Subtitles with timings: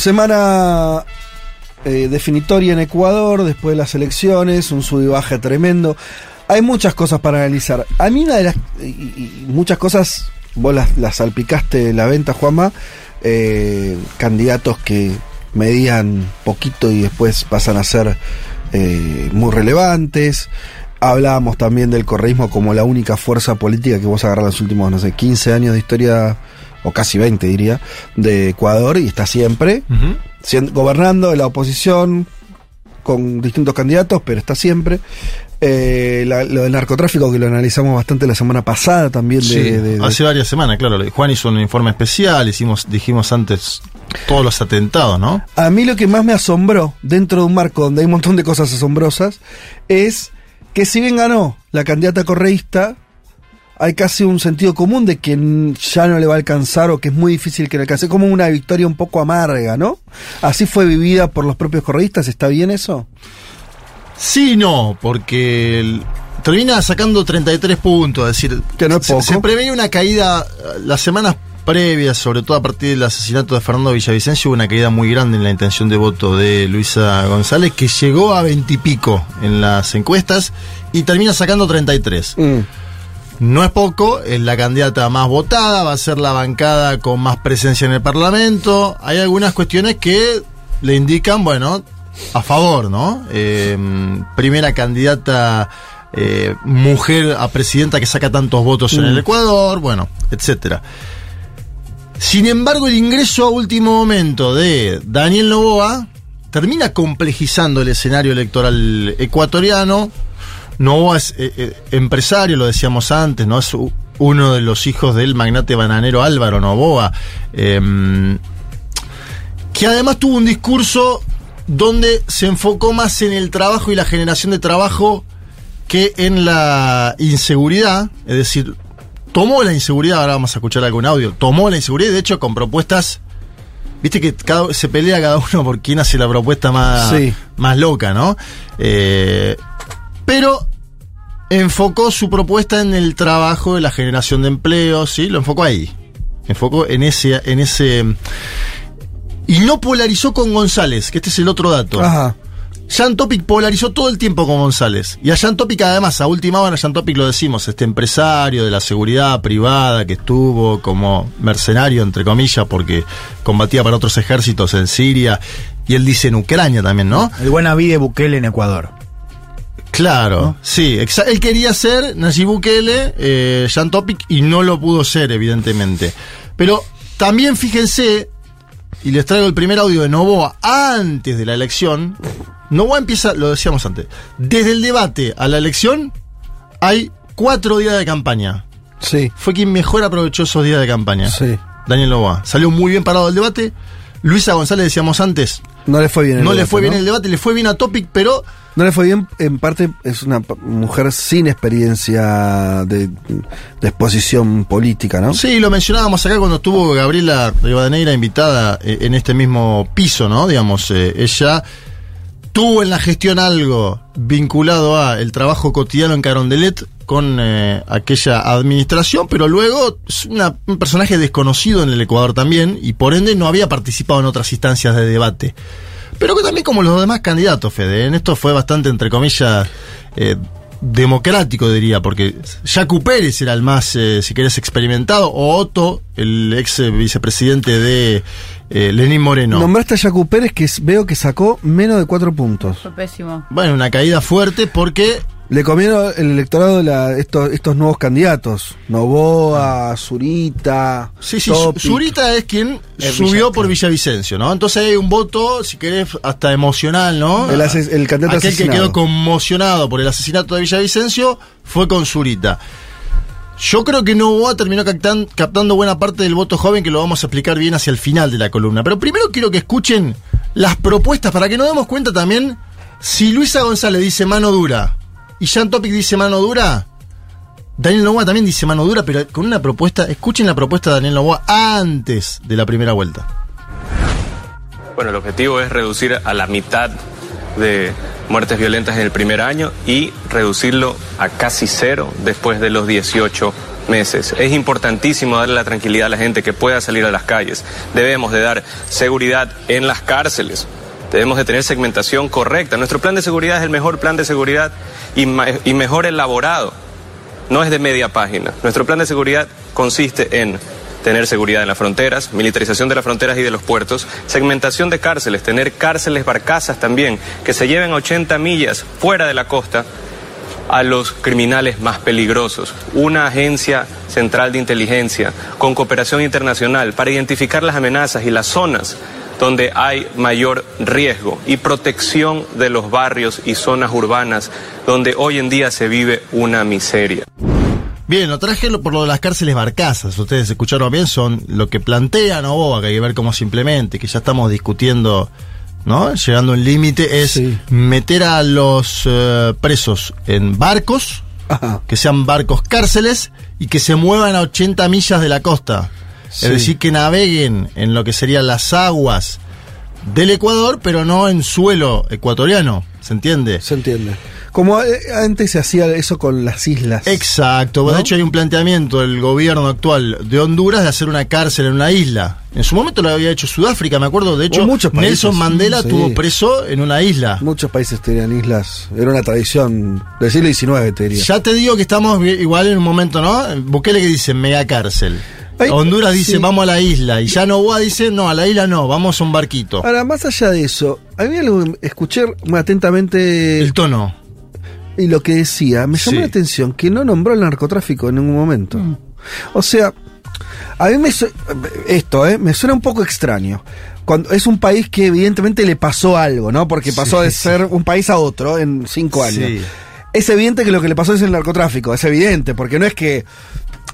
[0.00, 1.04] Semana
[1.84, 5.94] eh, definitoria en Ecuador, después de las elecciones, un sub y baja tremendo.
[6.48, 7.86] Hay muchas cosas para analizar.
[7.98, 8.56] A mí una de las...
[8.80, 12.72] Y, muchas cosas, vos las, las salpicaste la venta, Juanma.
[13.20, 15.12] Eh, candidatos que
[15.52, 18.16] medían poquito y después pasan a ser
[18.72, 20.48] eh, muy relevantes.
[20.98, 24.98] Hablábamos también del correísmo como la única fuerza política que vos agarrás los últimos, no
[24.98, 26.38] sé, 15 años de historia
[26.84, 27.80] o casi 20 diría,
[28.16, 29.82] de Ecuador y está siempre,
[30.42, 32.26] siendo, gobernando de la oposición
[33.02, 35.00] con distintos candidatos, pero está siempre.
[35.62, 39.42] Eh, la- lo del narcotráfico que lo analizamos bastante la semana pasada también.
[39.42, 40.98] De, Sí, de- de- hace varias semanas, claro.
[41.10, 43.82] Juan hizo un informe especial, hicimos, dijimos antes
[44.26, 45.44] todos los atentados, ¿no?
[45.56, 48.36] A mí lo que más me asombró, dentro de un marco donde hay un montón
[48.36, 49.40] de cosas asombrosas,
[49.88, 50.30] es
[50.72, 52.96] que si bien ganó la candidata correísta,
[53.82, 55.30] hay casi un sentido común de que
[55.92, 58.08] ya no le va a alcanzar o que es muy difícil que le alcance.
[58.08, 59.98] Como una victoria un poco amarga, ¿no?
[60.42, 63.06] Así fue vivida por los propios correístas, ¿está bien eso?
[64.16, 66.02] Sí no, porque el-
[66.42, 69.24] termina sacando 33 puntos, es decir, Que no es se, poco.
[69.24, 73.60] se preveía una caída eh, las semanas previas, sobre todo a partir del asesinato de
[73.60, 77.72] Fernando Villavicencio, hubo una caída muy grande en la intención de voto de Luisa González,
[77.72, 80.52] que llegó a 20 y pico en las encuestas
[80.92, 82.34] y termina sacando 33.
[82.36, 82.58] Mm.
[83.40, 87.38] No es poco, es la candidata más votada, va a ser la bancada con más
[87.38, 88.96] presencia en el Parlamento.
[89.00, 90.42] Hay algunas cuestiones que
[90.82, 91.82] le indican, bueno,
[92.34, 93.24] a favor, ¿no?
[93.30, 93.78] Eh,
[94.36, 95.70] primera candidata
[96.12, 100.82] eh, mujer a presidenta que saca tantos votos en el Ecuador, bueno, etcétera.
[102.18, 106.06] Sin embargo, el ingreso a último momento de Daniel Novoa
[106.50, 110.10] termina complejizando el escenario electoral ecuatoriano.
[110.80, 113.58] Novoa es eh, eh, empresario, lo decíamos antes, ¿no?
[113.58, 113.76] Es
[114.18, 117.12] uno de los hijos del magnate bananero Álvaro Novoa,
[117.52, 118.38] em,
[119.74, 121.22] que además tuvo un discurso
[121.66, 125.22] donde se enfocó más en el trabajo y la generación de trabajo
[125.86, 128.74] que en la inseguridad, es decir,
[129.32, 132.54] tomó la inseguridad, ahora vamos a escuchar algún audio, tomó la inseguridad, de hecho con
[132.54, 133.20] propuestas,
[134.02, 137.34] viste que cada, se pelea cada uno por quién hace la propuesta más, Sí.
[137.58, 138.34] más loca, ¿no?
[138.78, 139.56] Eh,
[140.30, 140.64] pero
[141.50, 145.28] enfocó su propuesta en el trabajo de la generación de empleos, ¿sí?
[145.28, 145.92] Lo enfocó ahí.
[146.46, 148.14] Enfocó en ese, en ese.
[149.48, 152.00] Y no polarizó con González, que este es el otro dato.
[152.00, 152.36] Ajá.
[152.88, 155.18] Jan Topic polarizó todo el tiempo con González.
[155.20, 158.70] Y a Jan Topic, además, a última hora, Jan Topic lo decimos, este empresario de
[158.70, 163.02] la seguridad privada que estuvo como mercenario, entre comillas, porque
[163.42, 165.40] combatía para otros ejércitos en Siria.
[165.88, 167.32] Y él dice en Ucrania también, ¿no?
[167.40, 168.99] El buen de Bukele en Ecuador.
[170.00, 170.98] Claro, sí.
[170.98, 176.14] Él quería ser Nayib Bukele, eh, Jan Topic, y no lo pudo ser, evidentemente.
[176.56, 176.82] Pero
[177.18, 178.30] también fíjense,
[179.04, 182.16] y les traigo el primer audio de Novoa antes de la elección.
[182.70, 184.06] Novoa empieza, lo decíamos antes,
[184.38, 186.14] desde el debate a la elección
[186.80, 188.64] hay cuatro días de campaña.
[189.00, 191.28] Sí, Fue quien mejor aprovechó esos días de campaña.
[191.30, 191.58] sí.
[191.86, 192.42] Daniel Novoa.
[192.46, 193.72] Salió muy bien parado del debate.
[194.22, 196.98] Luisa González, decíamos antes, No le fue bien el no le debate, fue bien ¿no?
[196.98, 198.44] el debate, le fue bien a Topic, pero
[198.76, 205.20] No le fue bien, en parte es una mujer sin experiencia de, de exposición política,
[205.20, 205.32] ¿no?
[205.32, 210.46] Sí, lo mencionábamos acá cuando estuvo Gabriela Rivadeneira invitada eh, en este mismo piso, ¿no?
[210.46, 211.64] Digamos, eh, ella
[212.52, 218.38] tuvo en la gestión algo vinculado a el trabajo cotidiano en Carondelet con eh, aquella
[218.52, 223.34] administración, pero luego es una- un personaje desconocido en el Ecuador también y por ende
[223.34, 225.56] no había participado en otras instancias de debate.
[226.20, 229.66] Pero que también como los demás candidatos, Fede, en esto fue bastante, entre comillas,
[230.14, 230.36] eh,
[230.80, 236.54] democrático, diría, porque Jacu Pérez era el más, eh, si querés, experimentado, o Otto, el
[236.56, 238.22] ex vicepresidente de
[238.70, 239.58] eh, Lenín Moreno.
[239.58, 242.78] Nombraste a Yacu Pérez que veo que sacó menos de cuatro puntos.
[242.78, 243.44] Fue pésimo.
[243.50, 245.20] Bueno, una caída fuerte porque
[245.50, 248.76] Le comieron el electorado de la- estos, estos nuevos candidatos.
[248.88, 251.10] Novoa, Zurita.
[251.18, 251.82] Sí, sí, Topic.
[251.82, 254.52] Zurita es quien Es subió Villa- por Villavicencio, ¿no?
[254.52, 257.50] Entonces hay un voto, si querés, hasta emocional, ¿no?
[257.50, 262.60] El el candidato Aquel que quedó conmocionado por el asesinato de Villavicencio fue con Zurita.
[263.58, 267.24] Yo creo que Novoa terminó captan- captando buena parte del voto joven que lo vamos
[267.24, 268.84] a explicar bien hacia el final de la columna.
[268.84, 270.14] Pero primero quiero que escuchen
[270.54, 272.56] las propuestas para que nos demos cuenta también
[273.00, 274.96] si Luisa González dice mano dura
[275.40, 276.86] y Jan Topic dice mano dura.
[277.76, 280.04] Daniel Novoa también dice mano dura, pero con una propuesta.
[280.04, 283.26] Escuchen la propuesta de Daniel Novoa antes de la primera vuelta.
[284.94, 286.90] Bueno, el objetivo es reducir a la mitad
[287.56, 287.90] de
[288.28, 293.54] muertes violentas en el primer año y reducirlo a casi cero después de los 18
[293.88, 294.34] meses.
[294.38, 297.64] Es importantísimo darle la tranquilidad a la gente que pueda salir a las calles.
[297.94, 300.66] Debemos de dar seguridad en las cárceles.
[301.12, 302.76] Debemos de tener segmentación correcta.
[302.76, 304.72] Nuestro plan de seguridad es el mejor plan de seguridad
[305.16, 306.72] y, y mejor elaborado.
[307.48, 308.52] No es de media página.
[308.62, 310.58] Nuestro plan de seguridad consiste en
[311.02, 315.00] tener seguridad en las fronteras, militarización de las fronteras y de los puertos, segmentación de
[315.00, 319.84] cárceles, tener cárceles barcazas también, que se lleven a 80 millas fuera de la costa
[320.68, 322.74] a los criminales más peligrosos.
[322.94, 328.96] Una agencia central de inteligencia con cooperación internacional para identificar las amenazas y las zonas
[329.40, 334.50] donde hay mayor riesgo y protección de los barrios y zonas urbanas
[334.86, 337.24] donde hoy en día se vive una miseria.
[338.06, 340.18] Bien, lo traje por lo de las cárceles barcazas.
[340.18, 343.98] Ustedes escucharon bien, son lo que plantea Novoa, que hay que ver cómo se implemente,
[344.00, 345.30] que ya estamos discutiendo,
[345.84, 346.12] ¿no?
[346.14, 347.56] Llegando a un límite, es Sí.
[347.70, 351.82] meter a los eh, presos en barcos, Ajá.
[351.86, 355.88] que sean barcos cárceles y que se muevan a 80 millas de la costa.
[356.30, 356.46] Sí.
[356.46, 359.38] Es decir, que naveguen en lo que serían las aguas
[360.14, 362.84] del Ecuador, pero no en suelo ecuatoriano.
[363.00, 363.60] ¿Se entiende?
[363.60, 364.12] Se entiende.
[364.52, 367.06] Como eh, antes se hacía eso con las islas.
[367.06, 367.92] Exacto, ¿No?
[367.92, 371.74] de hecho hay un planteamiento del gobierno actual de Honduras de hacer una cárcel en
[371.74, 372.38] una isla.
[372.54, 375.10] En su momento lo había hecho Sudáfrica, me acuerdo, de hecho muchos países.
[375.24, 375.88] Nelson Mandela Sí.
[375.88, 377.38] estuvo preso en una isla.
[377.42, 378.88] Muchos países tenían islas.
[378.96, 381.24] Era una tradición del siglo XIX, te diría.
[381.24, 383.44] Ya te digo que estamos igual en un momento, ¿no?
[383.62, 385.20] Bukele que dice mega cárcel.
[385.68, 386.38] Honduras dice sí.
[386.38, 389.24] vamos a la isla y ya Novoa dice no, a la isla no, vamos a
[389.24, 389.84] un barquito.
[389.84, 394.14] Ahora, más allá de eso, a mí algo escuché muy atentamente El tono.
[394.96, 396.18] y lo que decía, me llamó Sí.
[396.18, 398.78] la atención que no nombró el narcotráfico en ningún momento.
[399.52, 399.92] O sea,
[400.78, 401.10] a mí me
[401.88, 402.38] esto, ¿eh?
[402.38, 403.62] Me suena un poco extraño.
[404.06, 406.66] Cuando es un país que evidentemente le pasó algo, ¿no?
[406.66, 407.36] Porque pasó Sí, de sí.
[407.38, 409.46] ser un país a otro en cinco años.
[409.46, 409.60] Sí.
[410.12, 412.94] Es evidente que lo que le pasó es el narcotráfico, es evidente, porque no es
[412.94, 413.24] que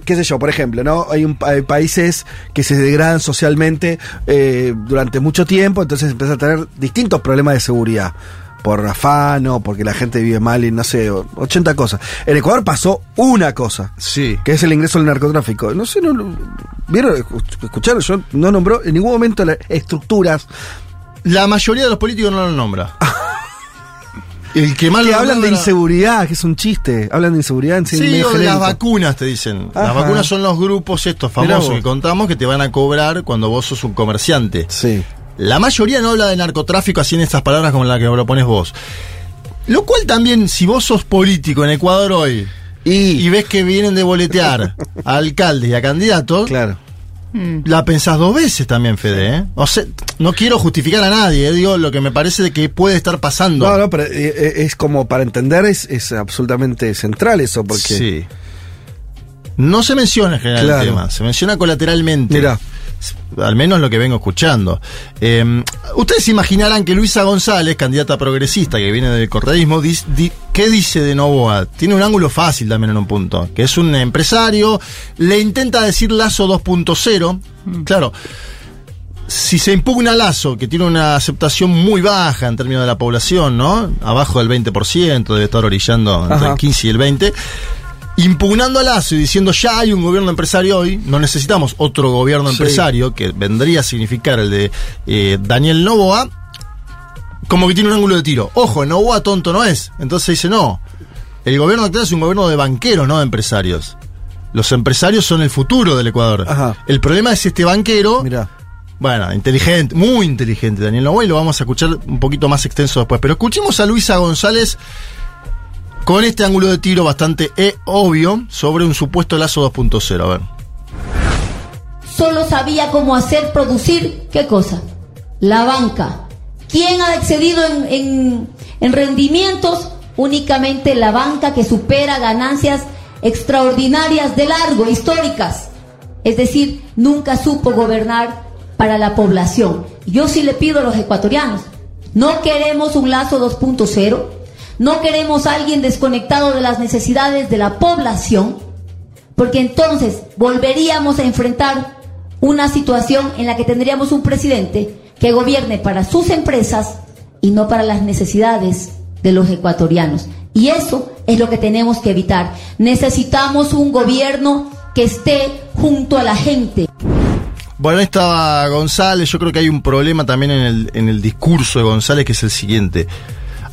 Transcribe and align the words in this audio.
qué 0.06 0.16
sé 0.16 0.24
yo, 0.24 0.38
por 0.38 0.48
ejemplo, 0.48 0.82
¿no? 0.82 1.06
Hay, 1.10 1.26
un, 1.26 1.36
hay 1.42 1.60
países 1.60 2.24
que 2.54 2.62
se 2.62 2.76
degradan 2.76 3.20
socialmente 3.20 3.98
eh, 4.26 4.72
durante 4.74 5.20
mucho 5.20 5.44
tiempo, 5.44 5.82
entonces 5.82 6.12
empieza 6.12 6.32
a 6.34 6.38
tener 6.38 6.66
distintos 6.78 7.20
problemas 7.20 7.52
de 7.54 7.60
seguridad. 7.60 8.14
Por 8.62 8.84
afano, 8.84 9.60
porque 9.60 9.84
la 9.84 9.94
gente 9.94 10.20
vive 10.20 10.40
mal 10.40 10.64
y 10.64 10.72
no 10.72 10.82
sé, 10.82 11.08
80 11.08 11.74
cosas. 11.76 12.00
En 12.26 12.36
Ecuador 12.36 12.64
pasó 12.64 13.00
una 13.14 13.52
cosa, 13.54 13.92
Sí. 13.96 14.38
que 14.44 14.52
es 14.52 14.62
el 14.64 14.72
ingreso 14.72 14.98
al 14.98 15.04
narcotráfico. 15.06 15.72
No 15.72 15.86
sé, 15.86 16.00
no, 16.00 16.12
no- 16.12 16.36
¿vieron? 16.88 17.14
Escucharon, 17.62 18.00
yo 18.00 18.20
no 18.32 18.50
nombró 18.50 18.82
en 18.82 18.94
ningún 18.94 19.12
momento 19.12 19.44
las 19.44 19.58
estructuras 19.68 20.48
La 21.22 21.46
mayoría 21.46 21.84
de 21.84 21.90
los 21.90 21.98
políticos 21.98 22.32
no 22.32 22.46
lo 22.46 22.52
nombra. 22.52 22.96
El 24.54 24.74
que 24.76 24.90
más 24.90 25.04
que 25.04 25.12
hablan 25.14 25.40
de 25.40 25.48
inseguridad, 25.48 26.26
que 26.26 26.34
es 26.34 26.44
un 26.44 26.56
chiste. 26.56 27.08
Hablan 27.12 27.32
de 27.32 27.38
inseguridad 27.40 27.78
en 27.78 27.86
Sí, 27.86 27.98
medio 28.00 28.28
o 28.28 28.32
de 28.32 28.44
las 28.44 28.58
vacunas 28.58 29.16
te 29.16 29.24
dicen. 29.26 29.70
Las 29.74 29.94
vacunas 29.94 30.26
son 30.26 30.42
los 30.42 30.58
grupos 30.58 31.06
estos 31.06 31.30
famosos 31.30 31.74
que 31.74 31.82
contamos 31.82 32.26
que 32.26 32.36
te 32.36 32.46
van 32.46 32.60
a 32.60 32.72
cobrar 32.72 33.22
cuando 33.22 33.50
vos 33.50 33.66
sos 33.66 33.84
un 33.84 33.92
comerciante. 33.92 34.66
Sí. 34.68 35.02
La 35.36 35.58
mayoría 35.58 36.00
no 36.00 36.10
habla 36.10 36.26
de 36.28 36.36
narcotráfico 36.36 37.00
así 37.02 37.14
en 37.16 37.20
estas 37.20 37.42
palabras 37.42 37.72
como 37.72 37.84
la 37.84 37.98
que 37.98 38.04
lo 38.04 38.24
pones 38.24 38.46
vos. 38.46 38.72
Lo 39.66 39.84
cual 39.84 40.06
también, 40.06 40.48
si 40.48 40.64
vos 40.64 40.84
sos 40.84 41.04
político 41.04 41.64
en 41.64 41.70
Ecuador 41.70 42.12
hoy 42.12 42.46
Y, 42.84 42.92
y 42.92 43.28
ves 43.28 43.44
que 43.46 43.64
vienen 43.64 43.94
de 43.96 44.04
boletear 44.04 44.76
a 45.04 45.16
alcaldes 45.16 45.68
y 45.70 45.74
a 45.74 45.82
candidatos, 45.82 46.46
claro. 46.46 46.78
La 47.64 47.84
pensás 47.84 48.18
dos 48.18 48.34
veces 48.34 48.66
también, 48.66 48.96
Fede. 48.98 49.36
¿eh? 49.36 49.44
O 49.54 49.66
sea, 49.66 49.84
no 50.18 50.32
quiero 50.32 50.58
justificar 50.58 51.02
a 51.04 51.10
nadie, 51.10 51.48
eh, 51.48 51.52
digo 51.52 51.76
lo 51.78 51.90
que 51.90 52.00
me 52.00 52.10
parece 52.10 52.42
de 52.42 52.50
que 52.52 52.68
puede 52.68 52.96
estar 52.96 53.18
pasando. 53.20 53.68
No, 53.68 53.78
no, 53.78 53.90
pero 53.90 54.04
eh, 54.04 54.08
eh, 54.12 54.52
es 54.58 54.76
como 54.76 55.06
para 55.08 55.22
entender, 55.22 55.64
es, 55.66 55.84
es 55.86 56.12
absolutamente 56.12 56.94
central 56.94 57.40
eso, 57.40 57.64
porque. 57.64 57.80
Sí. 57.82 58.24
No 59.56 59.82
se 59.82 59.94
menciona 59.94 60.34
en 60.36 60.40
general 60.42 60.64
Claro. 60.66 60.82
el 60.82 60.88
tema, 60.88 61.10
se 61.10 61.24
menciona 61.24 61.56
colateralmente. 61.56 62.34
Mirá. 62.34 62.58
Al 63.38 63.54
menos 63.56 63.80
lo 63.80 63.90
que 63.90 63.98
vengo 63.98 64.16
escuchando. 64.16 64.80
Eh, 65.20 65.62
ustedes 65.96 66.26
imaginarán 66.28 66.84
que 66.84 66.94
Luisa 66.94 67.22
González, 67.24 67.76
candidata 67.76 68.16
progresista 68.16 68.78
que 68.78 68.90
viene 68.90 69.08
del 69.10 69.28
correísmo, 69.28 69.80
di- 69.80 70.32
¿qué 70.52 70.68
dice 70.70 71.00
de 71.00 71.14
Novoa? 71.14 71.66
Tiene 71.66 71.94
un 71.94 72.02
ángulo 72.02 72.30
fácil 72.30 72.68
también 72.68 72.90
en 72.92 72.96
un 72.96 73.06
punto, 73.06 73.48
que 73.54 73.62
es 73.64 73.76
un 73.78 73.94
empresario, 73.94 74.80
le 75.18 75.38
intenta 75.38 75.82
decir 75.82 76.10
Lazo 76.10 76.46
2.0, 76.48 77.40
claro. 77.84 78.12
Si 79.28 79.58
se 79.58 79.72
impugna 79.72 80.12
Lazo, 80.12 80.56
que 80.56 80.68
tiene 80.68 80.84
una 80.84 81.16
aceptación 81.16 81.70
muy 81.70 82.00
baja 82.00 82.46
en 82.46 82.56
términos 82.56 82.82
de 82.82 82.86
la 82.86 82.96
población, 82.96 83.58
¿no? 83.58 83.90
Abajo 84.02 84.38
del 84.38 84.48
20%, 84.48 85.24
debe 85.34 85.44
estar 85.44 85.64
orillando 85.64 86.22
entre 86.22 86.36
Ajá. 86.36 86.50
el 86.52 86.56
15 86.58 86.86
y 86.86 86.90
el 86.90 86.98
20%. 86.98 87.32
Impugnando 88.18 88.80
a 88.80 88.82
Lazo 88.82 89.14
y 89.14 89.18
diciendo 89.18 89.52
ya 89.52 89.78
hay 89.80 89.92
un 89.92 90.02
gobierno 90.02 90.30
empresario 90.30 90.78
hoy, 90.78 90.96
no 90.96 91.18
necesitamos 91.20 91.74
otro 91.76 92.10
gobierno 92.10 92.48
Sí. 92.48 92.54
empresario, 92.56 93.14
que 93.14 93.32
vendría 93.32 93.80
a 93.80 93.82
significar 93.82 94.38
el 94.38 94.50
de 94.50 94.70
eh, 95.06 95.36
Daniel 95.40 95.84
Novoa, 95.84 96.28
como 97.46 97.68
que 97.68 97.74
tiene 97.74 97.90
un 97.90 97.96
ángulo 97.96 98.16
de 98.16 98.22
tiro. 98.22 98.50
Ojo, 98.54 98.86
Novoa 98.86 99.22
tonto 99.22 99.52
no 99.52 99.64
es. 99.64 99.92
Entonces 99.98 100.28
dice, 100.28 100.48
no, 100.48 100.80
el 101.44 101.58
gobierno 101.58 101.84
actual 101.84 102.04
es 102.04 102.12
un 102.12 102.20
gobierno 102.20 102.48
de 102.48 102.56
banqueros, 102.56 103.06
no 103.06 103.18
de 103.18 103.24
empresarios. 103.24 103.98
Los 104.54 104.72
empresarios 104.72 105.26
son 105.26 105.42
el 105.42 105.50
futuro 105.50 105.94
del 105.96 106.06
Ecuador. 106.06 106.46
Ajá. 106.48 106.74
El 106.86 107.00
problema 107.00 107.32
es 107.32 107.44
este 107.44 107.66
banquero, 107.66 108.22
Mirá. 108.22 108.48
bueno, 108.98 109.30
inteligente, 109.34 109.94
muy 109.94 110.24
inteligente 110.24 110.82
Daniel 110.82 111.04
Novoa, 111.04 111.24
y 111.24 111.28
lo 111.28 111.34
vamos 111.34 111.60
a 111.60 111.64
escuchar 111.64 111.90
un 112.06 112.18
poquito 112.18 112.48
más 112.48 112.64
extenso 112.64 113.00
después. 113.00 113.20
Pero 113.20 113.34
escuchemos 113.34 113.78
a 113.78 113.84
Luisa 113.84 114.16
González 114.16 114.78
con 116.06 116.24
este 116.24 116.44
ángulo 116.44 116.68
de 116.68 116.78
tiro 116.78 117.02
bastante 117.04 117.50
eh, 117.56 117.74
obvio 117.84 118.46
sobre 118.48 118.84
un 118.84 118.94
supuesto 118.94 119.36
lazo 119.38 119.70
2.0. 119.70 120.22
A 120.22 120.26
ver. 120.26 120.40
solo 122.16 122.48
sabía 122.48 122.90
cómo 122.92 123.14
hacer 123.16 123.52
producir, 123.52 124.28
¿qué 124.32 124.46
cosa? 124.46 124.80
La 125.40 125.64
banca. 125.64 126.20
¿Quién 126.70 127.00
ha 127.00 127.14
excedido 127.16 127.62
en, 127.66 127.86
en- 127.92 128.48
en 128.80 128.92
rendimientos? 128.92 129.88
Únicamente 130.16 130.94
la 130.94 131.10
banca 131.10 131.52
que 131.52 131.62
supera 131.64 132.18
ganancias 132.18 132.82
extraordinarias 133.20 134.34
de 134.36 134.46
largo, 134.46 134.88
históricas. 134.88 135.68
Es 136.24 136.36
decir, 136.36 136.82
nunca 136.96 137.36
supo 137.36 137.72
gobernar 137.72 138.44
para 138.76 138.96
la 138.96 139.14
población. 139.14 139.84
Yo 140.06 140.28
sí 140.28 140.42
le 140.42 140.54
pido 140.54 140.78
a 140.80 140.82
los 140.84 140.96
ecuatorianos, 140.96 141.62
no 142.14 142.40
queremos 142.42 142.96
un 142.96 143.10
lazo 143.10 143.38
2.0, 143.60 144.22
no 144.78 145.00
queremos 145.00 145.46
a 145.46 145.54
alguien 145.54 145.82
desconectado 145.82 146.52
de 146.52 146.60
las 146.60 146.78
necesidades 146.78 147.48
de 147.48 147.58
la 147.58 147.78
población, 147.78 148.58
porque 149.34 149.60
entonces 149.60 150.22
volveríamos 150.36 151.18
a 151.18 151.24
enfrentar 151.24 151.96
una 152.40 152.68
situación 152.68 153.32
en 153.38 153.46
la 153.46 153.56
que 153.56 153.64
tendríamos 153.64 154.12
un 154.12 154.22
presidente 154.22 154.94
que 155.18 155.32
gobierne 155.32 155.78
para 155.78 156.04
sus 156.04 156.30
empresas 156.30 156.98
y 157.40 157.50
no 157.50 157.68
para 157.68 157.82
las 157.82 158.02
necesidades 158.02 158.90
de 159.22 159.32
los 159.32 159.48
ecuatorianos. 159.50 160.26
Y 160.52 160.68
eso 160.68 161.12
es 161.26 161.38
lo 161.38 161.48
que 161.48 161.58
tenemos 161.58 161.98
que 161.98 162.10
evitar. 162.10 162.54
Necesitamos 162.78 163.72
un 163.72 163.92
gobierno 163.92 164.70
que 164.94 165.04
esté 165.04 165.60
junto 165.74 166.16
a 166.16 166.22
la 166.22 166.34
gente. 166.34 166.86
Bueno, 167.78 168.00
estaba 168.00 168.66
González. 168.68 169.30
Yo 169.30 169.38
creo 169.38 169.52
que 169.52 169.58
hay 169.58 169.68
un 169.68 169.82
problema 169.82 170.24
también 170.24 170.50
en 170.50 170.62
el, 170.62 170.90
en 170.94 171.08
el 171.08 171.20
discurso 171.20 171.78
de 171.78 171.84
González, 171.84 172.24
que 172.24 172.32
es 172.32 172.42
el 172.42 172.50
siguiente. 172.50 173.06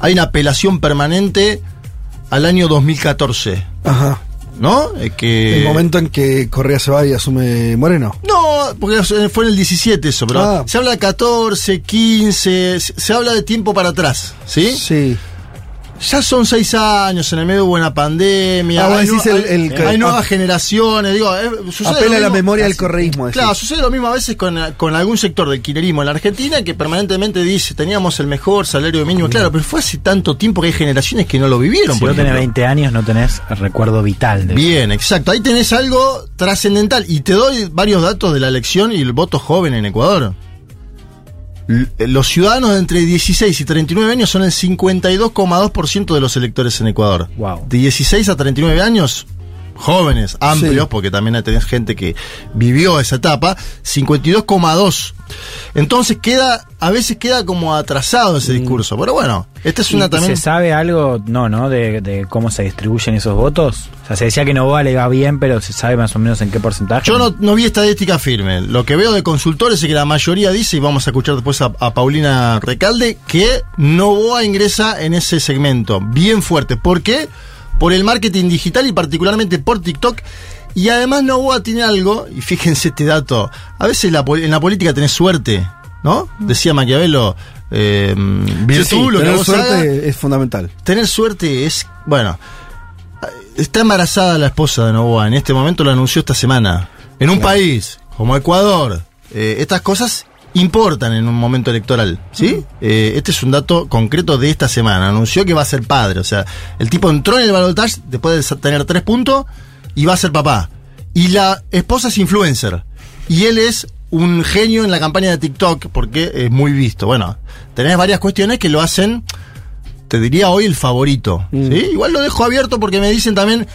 Hay 0.04 0.12
una 0.14 0.24
apelación 0.24 0.80
permanente 0.82 1.62
al 2.30 2.46
año 2.46 2.68
2014, 2.68 3.64
Ajá. 3.86 4.20
¿no? 4.60 4.92
Que... 5.16 5.60
El 5.60 5.64
momento 5.64 5.98
en 5.98 6.10
que 6.10 6.50
Correa 6.50 6.78
se 6.78 6.92
va 6.92 7.06
y 7.06 7.14
asume 7.14 7.78
Moreno. 7.78 8.14
No, 8.28 8.76
porque 8.80 9.02
fue 9.04 9.46
en 9.46 9.50
el 9.52 9.56
17 9.56 10.10
eso, 10.10 10.28
pero 10.28 10.42
Ah. 10.42 10.64
se 10.68 10.78
habla 10.78 10.92
de 10.92 10.98
14, 11.00 11.82
15, 11.82 12.80
se, 12.82 12.94
se 13.00 13.14
habla 13.14 13.34
de 13.34 13.44
tiempo 13.44 13.74
para 13.74 13.90
atrás, 13.90 14.34
¿sí? 14.46 14.76
Sí. 14.78 15.18
Ya 16.10 16.22
son 16.22 16.46
seis 16.46 16.74
años, 16.74 17.32
en 17.34 17.40
el 17.40 17.46
medio 17.46 17.66
hubo 17.66 17.74
una 17.74 17.94
pandemia. 17.94 18.86
Ah, 18.86 18.90
vos 18.90 18.98
hay, 19.00 19.08
decís 19.08 19.26
el- 19.26 19.36
hay- 19.46 19.78
el 19.78 19.88
hay 19.88 19.98
nuevas 19.98 20.26
generaciones. 20.26 21.14
Digo, 21.14 21.36
eh, 21.36 21.50
sucede 21.72 21.98
Apela 21.98 22.18
a 22.18 22.20
la 22.20 22.30
memoria 22.30 22.66
del 22.66 22.76
correísmo. 22.78 23.26
decís. 23.28 23.40
Claro, 23.42 23.56
sucede 23.56 23.82
lo 23.82 23.90
mismo 23.92 24.08
a 24.08 24.14
veces 24.14 24.36
con, 24.36 24.58
con 24.78 24.96
algún 24.96 25.18
sector 25.18 25.50
del 25.50 25.62
quinerismo 25.62 26.02
en 26.02 26.06
la 26.08 26.12
Argentina 26.12 26.62
que 26.64 26.74
permanentemente 26.74 27.42
dice 27.44 27.74
teníamos 27.74 28.20
el 28.20 28.28
mejor 28.28 28.66
salario 28.68 29.06
mínimo. 29.06 29.30
Claro, 29.30 29.52
pero 29.52 29.64
fue 29.64 29.80
hace 29.80 29.98
tanto 29.98 30.36
tiempo 30.38 30.62
que 30.62 30.68
hay 30.68 30.74
generaciones 30.74 31.26
que 31.28 31.40
no 31.40 31.48
lo 31.48 31.58
vivieron. 31.60 31.96
Si 31.96 32.00
por 32.00 32.10
no 32.10 32.16
tenés 32.16 32.32
ejemplo. 32.34 32.54
20 32.62 32.66
años, 32.66 32.92
no 32.94 33.04
tenés 33.04 33.42
el 33.50 33.58
recuerdo 33.58 34.04
vital 34.04 34.48
de 34.48 34.54
Bien, 34.54 34.92
exacto. 34.92 35.32
Ahí 35.32 35.40
tenés 35.42 35.72
algo 35.74 36.26
trascendental. 36.36 37.06
Y 37.08 37.22
te 37.22 37.34
doy 37.34 37.70
varios 37.72 38.02
datos 38.02 38.34
de 38.34 38.40
la 38.40 38.48
elección 38.50 38.92
y 38.92 39.02
el 39.02 39.12
voto 39.14 39.40
joven 39.40 39.74
en 39.74 39.86
Ecuador. 39.86 40.34
Los 41.98 42.28
ciudadanos 42.28 42.72
de 42.72 42.80
entre 42.80 43.00
16 43.02 43.60
y 43.62 43.66
39 43.66 44.12
años 44.12 44.30
son 44.30 44.44
el 44.44 44.52
52,2% 44.52 46.14
de 46.14 46.20
los 46.22 46.36
electores 46.38 46.80
en 46.82 46.88
Ecuador. 46.88 47.30
Wow. 47.38 47.66
De 47.70 47.78
16 47.78 48.28
a 48.30 48.36
39 48.36 48.82
años, 48.82 49.28
jóvenes, 49.76 50.38
amplios, 50.40 50.84
Sí. 50.86 50.88
porque 50.90 51.10
también 51.12 51.42
tenés 51.44 51.66
gente 51.66 51.96
que 51.96 52.16
vivió 52.54 53.00
esa 53.00 53.16
etapa, 53.16 53.56
52,2. 53.84 55.14
Entonces 55.76 56.18
queda, 56.22 56.66
a 56.80 56.92
veces 56.92 57.18
queda 57.18 57.46
como 57.46 57.76
atrasado 57.76 58.38
ese 58.38 58.54
discurso. 58.54 58.98
Pero 58.98 59.14
bueno, 59.14 59.48
esta 59.64 59.82
es 59.82 59.92
¿Y- 59.92 59.96
una 59.96 60.06
y 60.06 60.10
también. 60.10 60.36
¿Se 60.38 60.42
sabe 60.44 60.74
algo, 60.74 61.22
no, 61.26 61.50
no, 61.50 61.70
de, 61.70 62.02
de 62.02 62.26
cómo 62.30 62.52
se 62.52 62.64
distribuyen 62.64 63.16
esos 63.16 63.36
votos? 63.36 63.90
O 64.04 64.08
sea, 64.08 64.16
se 64.16 64.26
decía 64.26 64.46
que 64.46 64.54
Novoa 64.54 64.84
le 64.84 64.96
va 64.96 65.08
bien, 65.08 65.40
pero 65.40 65.62
se 65.62 65.74
sabe 65.74 65.98
más 65.98 66.16
o 66.16 66.20
menos 66.20 66.42
en 66.42 66.52
qué 66.52 66.60
porcentaje. 66.60 67.08
Yo 67.08 67.18
no, 67.18 67.36
no 67.40 67.56
vi 67.56 67.66
estadística 67.66 68.20
firme. 68.20 68.62
Lo 68.62 68.86
que 68.86 68.96
veo 68.96 69.12
de 69.14 69.24
consultores 69.24 69.82
es 69.82 69.88
que 69.88 69.94
la 69.94 70.06
mayoría 70.06 70.52
dice, 70.52 70.78
y 70.78 70.80
vamos 70.80 71.08
a 71.08 71.10
escuchar 71.12 71.36
después 71.36 71.62
a, 71.62 71.72
a 71.80 71.94
Paulina 71.94 72.60
Recalde, 72.60 73.18
que 73.28 73.62
Novoa 73.78 74.44
ingresa 74.44 75.02
en 75.02 75.14
ese 75.14 75.40
segmento 75.40 76.02
bien 76.02 76.42
fuerte. 76.44 76.78
¿Por 76.78 77.02
qué? 77.02 77.28
Por 77.80 77.92
el 77.94 78.04
marketing 78.04 78.50
digital 78.50 78.86
y 78.88 78.92
particularmente 78.92 79.58
por 79.60 79.82
TikTok. 79.82 80.20
Y 80.76 80.90
además 80.90 81.24
Novoa 81.24 81.62
tiene 81.62 81.84
algo, 81.84 82.28
y 82.36 82.42
fíjense 82.42 82.90
este 82.90 83.06
dato, 83.06 83.50
a 83.78 83.88
veces 83.88 84.12
la 84.12 84.24
en 84.28 84.52
la 84.52 84.60
política 84.60 84.94
tenés 84.94 85.12
suerte, 85.12 85.68
¿no? 86.04 86.28
Decía 86.40 86.74
Maquiavelo, 86.74 87.36
eh, 87.70 88.14
virtud, 88.18 88.84
Sí, 88.84 88.96
sí, 88.96 89.02
lo 89.02 89.12
que 89.12 89.18
tener 89.18 89.36
vos 89.36 89.46
suerte 89.46 90.10
es 90.10 90.18
fundamental. 90.18 90.70
tener 90.84 91.08
suerte 91.08 91.66
es, 91.66 91.86
bueno, 92.06 92.40
está 93.56 93.82
embarazada 93.82 94.38
la 94.38 94.48
esposa 94.48 94.88
de 94.88 94.94
Novoa, 94.94 95.28
en 95.28 95.36
este 95.36 95.54
momento 95.54 95.84
lo 95.84 95.92
anunció 95.92 96.20
esta 96.22 96.34
semana. 96.34 96.90
En 97.20 97.30
un 97.30 97.40
país 97.40 98.00
como 98.18 98.36
Ecuador, 98.36 99.02
eh, 99.32 99.58
estas 99.60 99.82
cosas 99.82 100.26
importan 100.56 101.14
en 101.14 101.28
un 101.28 101.36
momento 101.36 101.72
electoral, 101.72 102.20
¿sí? 102.32 102.64
Eh, 102.82 103.14
este 103.16 103.32
es 103.32 103.42
un 103.44 103.52
dato 103.52 103.88
concreto 103.88 104.38
de 104.38 104.50
esta 104.50 104.68
semana. 104.68 105.10
Anunció 105.10 105.46
que 105.46 105.54
va 105.54 105.62
a 105.62 105.66
ser 105.66 105.84
padre, 105.84 106.20
o 106.20 106.24
sea, 106.24 106.46
el 106.80 106.90
tipo 106.90 107.10
entró 107.10 107.38
en 107.40 107.46
el 107.46 107.52
balotaje 107.52 108.02
después 108.08 108.50
de 108.50 108.56
tener 108.58 108.86
tres 108.86 109.04
puntos 109.04 109.46
y 109.96 110.06
va 110.06 110.14
a 110.14 110.18
ser 110.18 110.32
papá. 110.32 110.70
Y 111.14 111.30
la 111.30 111.64
esposa 111.72 112.08
es 112.08 112.18
influencer. 112.18 112.84
Y 113.28 113.46
él 113.46 113.58
es 113.58 113.88
un 114.10 114.44
genio 114.44 114.84
en 114.84 114.92
la 114.92 115.00
campaña 115.00 115.32
de 115.32 115.38
TikTok 115.38 115.88
porque 115.92 116.32
es 116.34 116.52
muy 116.52 116.72
visto. 116.72 117.06
Bueno, 117.08 117.38
tenés 117.74 117.98
varias 117.98 118.20
cuestiones 118.20 118.60
que 118.60 118.70
lo 118.70 118.82
hacen 118.82 119.24
te 120.14 120.20
diría 120.20 120.52
hoy 120.52 120.66
el 120.66 120.76
favorito. 120.76 121.48
¿sí? 121.50 121.88
Igual 121.92 122.14
lo 122.14 122.22
dejo 122.22 122.44
abierto 122.44 122.80
porque 122.80 123.00
me 123.00 123.10
dicen 123.10 123.34
también, 123.34 123.66